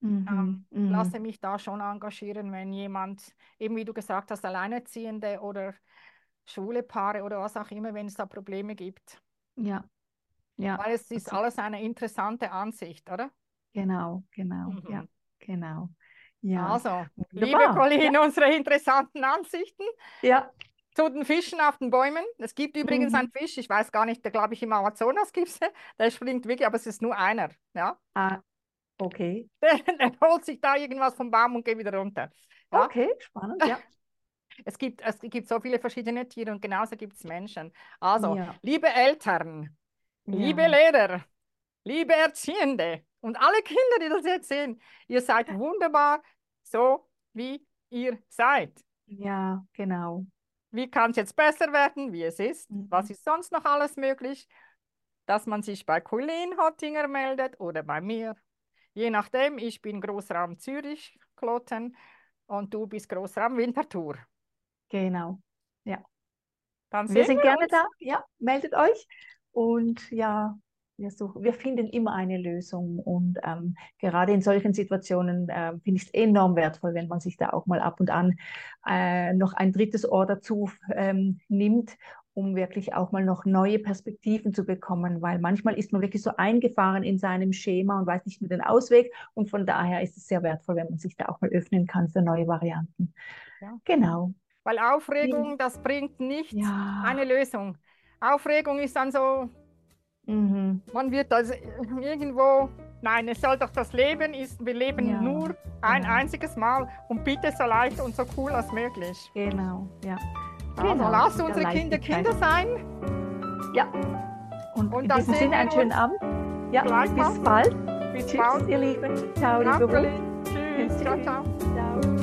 [0.00, 0.26] Mhm.
[0.28, 0.90] ähm, Mhm.
[0.92, 5.74] lasse mich da schon engagieren, wenn jemand, eben wie du gesagt hast, Alleinerziehende oder
[6.46, 9.22] schwule Paare oder was auch immer, wenn es da Probleme gibt.
[9.56, 9.84] Ja.
[10.56, 10.78] Ja.
[10.78, 13.30] Weil es ist Also, alles eine interessante Ansicht, oder?
[13.74, 14.70] Genau, genau.
[14.88, 15.08] Ja, Mhm.
[15.40, 15.88] genau.
[16.40, 16.66] Ja.
[16.68, 17.74] Also, liebe Wunderbar.
[17.76, 19.84] Colleen, unsere interessanten Ansichten
[20.22, 20.50] Ja.
[20.94, 22.24] zu den Fischen auf den Bäumen.
[22.38, 23.18] Es gibt übrigens Mhm.
[23.18, 25.58] einen Fisch, ich weiß gar nicht, der glaube ich im Amazonas gibt es,
[25.98, 27.50] der springt wirklich, aber es ist nur einer.
[27.74, 27.98] Ja?
[28.14, 28.40] Ah,
[28.98, 29.48] okay.
[29.62, 32.30] Der, der holt sich da irgendwas vom Baum und geht wieder runter.
[32.72, 32.84] Ja?
[32.84, 33.64] Okay, spannend.
[33.66, 33.78] Ja.
[34.64, 37.72] Es gibt, es gibt so viele verschiedene Tiere und genauso gibt es Menschen.
[37.98, 38.54] Also, Ja.
[38.62, 39.76] liebe Eltern,
[40.26, 40.68] liebe Ja.
[40.68, 41.24] Lehrer,
[41.82, 46.22] liebe Erziehende und alle Kinder, die das jetzt sehen, ihr seid wunderbar,
[46.62, 48.84] so wie ihr seid.
[49.06, 50.26] Ja, genau.
[50.70, 52.70] Wie kann es jetzt besser werden, wie es ist?
[52.70, 52.86] Mhm.
[52.90, 54.46] Was ist sonst noch alles möglich?
[55.24, 58.36] Dass man sich bei Colleen Hottinger meldet oder bei mir.
[58.92, 61.96] Je nachdem, ich bin Großraum Zürich, Kloten,
[62.46, 64.18] und du bist Großraum Winterthur.
[64.90, 65.40] Genau.
[65.84, 66.04] Ja.
[66.90, 67.70] Wir sind wir gerne uns.
[67.70, 67.86] da.
[68.00, 69.06] Ja, meldet euch.
[69.50, 70.58] Und ja,
[70.96, 72.98] wir suchen, wir finden immer eine Lösung.
[72.98, 77.36] Und ähm, gerade in solchen Situationen äh, finde ich es enorm wertvoll, wenn man sich
[77.36, 78.34] da auch mal ab und an
[78.86, 81.96] äh, noch ein drittes Ohr dazu ähm, nimmt,
[82.34, 85.20] um wirklich auch mal noch neue Perspektiven zu bekommen.
[85.22, 88.60] Weil manchmal ist man wirklich so eingefahren in seinem Schema und weiß nicht mehr den
[88.60, 89.12] Ausweg.
[89.34, 92.08] Und von daher ist es sehr wertvoll, wenn man sich da auch mal öffnen kann
[92.08, 93.14] für neue Varianten.
[93.60, 93.78] Ja.
[93.84, 94.32] Genau.
[94.62, 97.02] Weil Aufregung, das bringt nicht Ja.
[97.04, 97.76] eine Lösung.
[98.20, 99.50] Aufregung ist dann so,
[100.26, 100.80] Mhm.
[100.92, 101.52] man wird also
[102.00, 102.68] irgendwo,
[103.02, 106.14] nein, es soll doch das Leben ist, wir leben Ja, nur ein genau.
[106.14, 109.30] einziges Mal und bitte so leicht und so cool als möglich.
[109.34, 110.16] Genau, ja.
[110.76, 111.98] Also Genau, lasst unsere Kinder.
[111.98, 112.66] Kinder sein.
[113.74, 113.86] Ja.
[114.74, 116.18] Und, Und in dann diesem sehen Sinne einen schönen Abend.
[116.72, 117.76] Ja, bis bald.
[118.12, 118.68] Bis Tschüss, bald.
[118.68, 119.14] ihr Lieben.
[119.36, 120.10] Ciao, liebe.
[120.44, 120.98] Tschüss.
[120.98, 121.44] Ciao, ciao.
[121.74, 122.13] Ciao.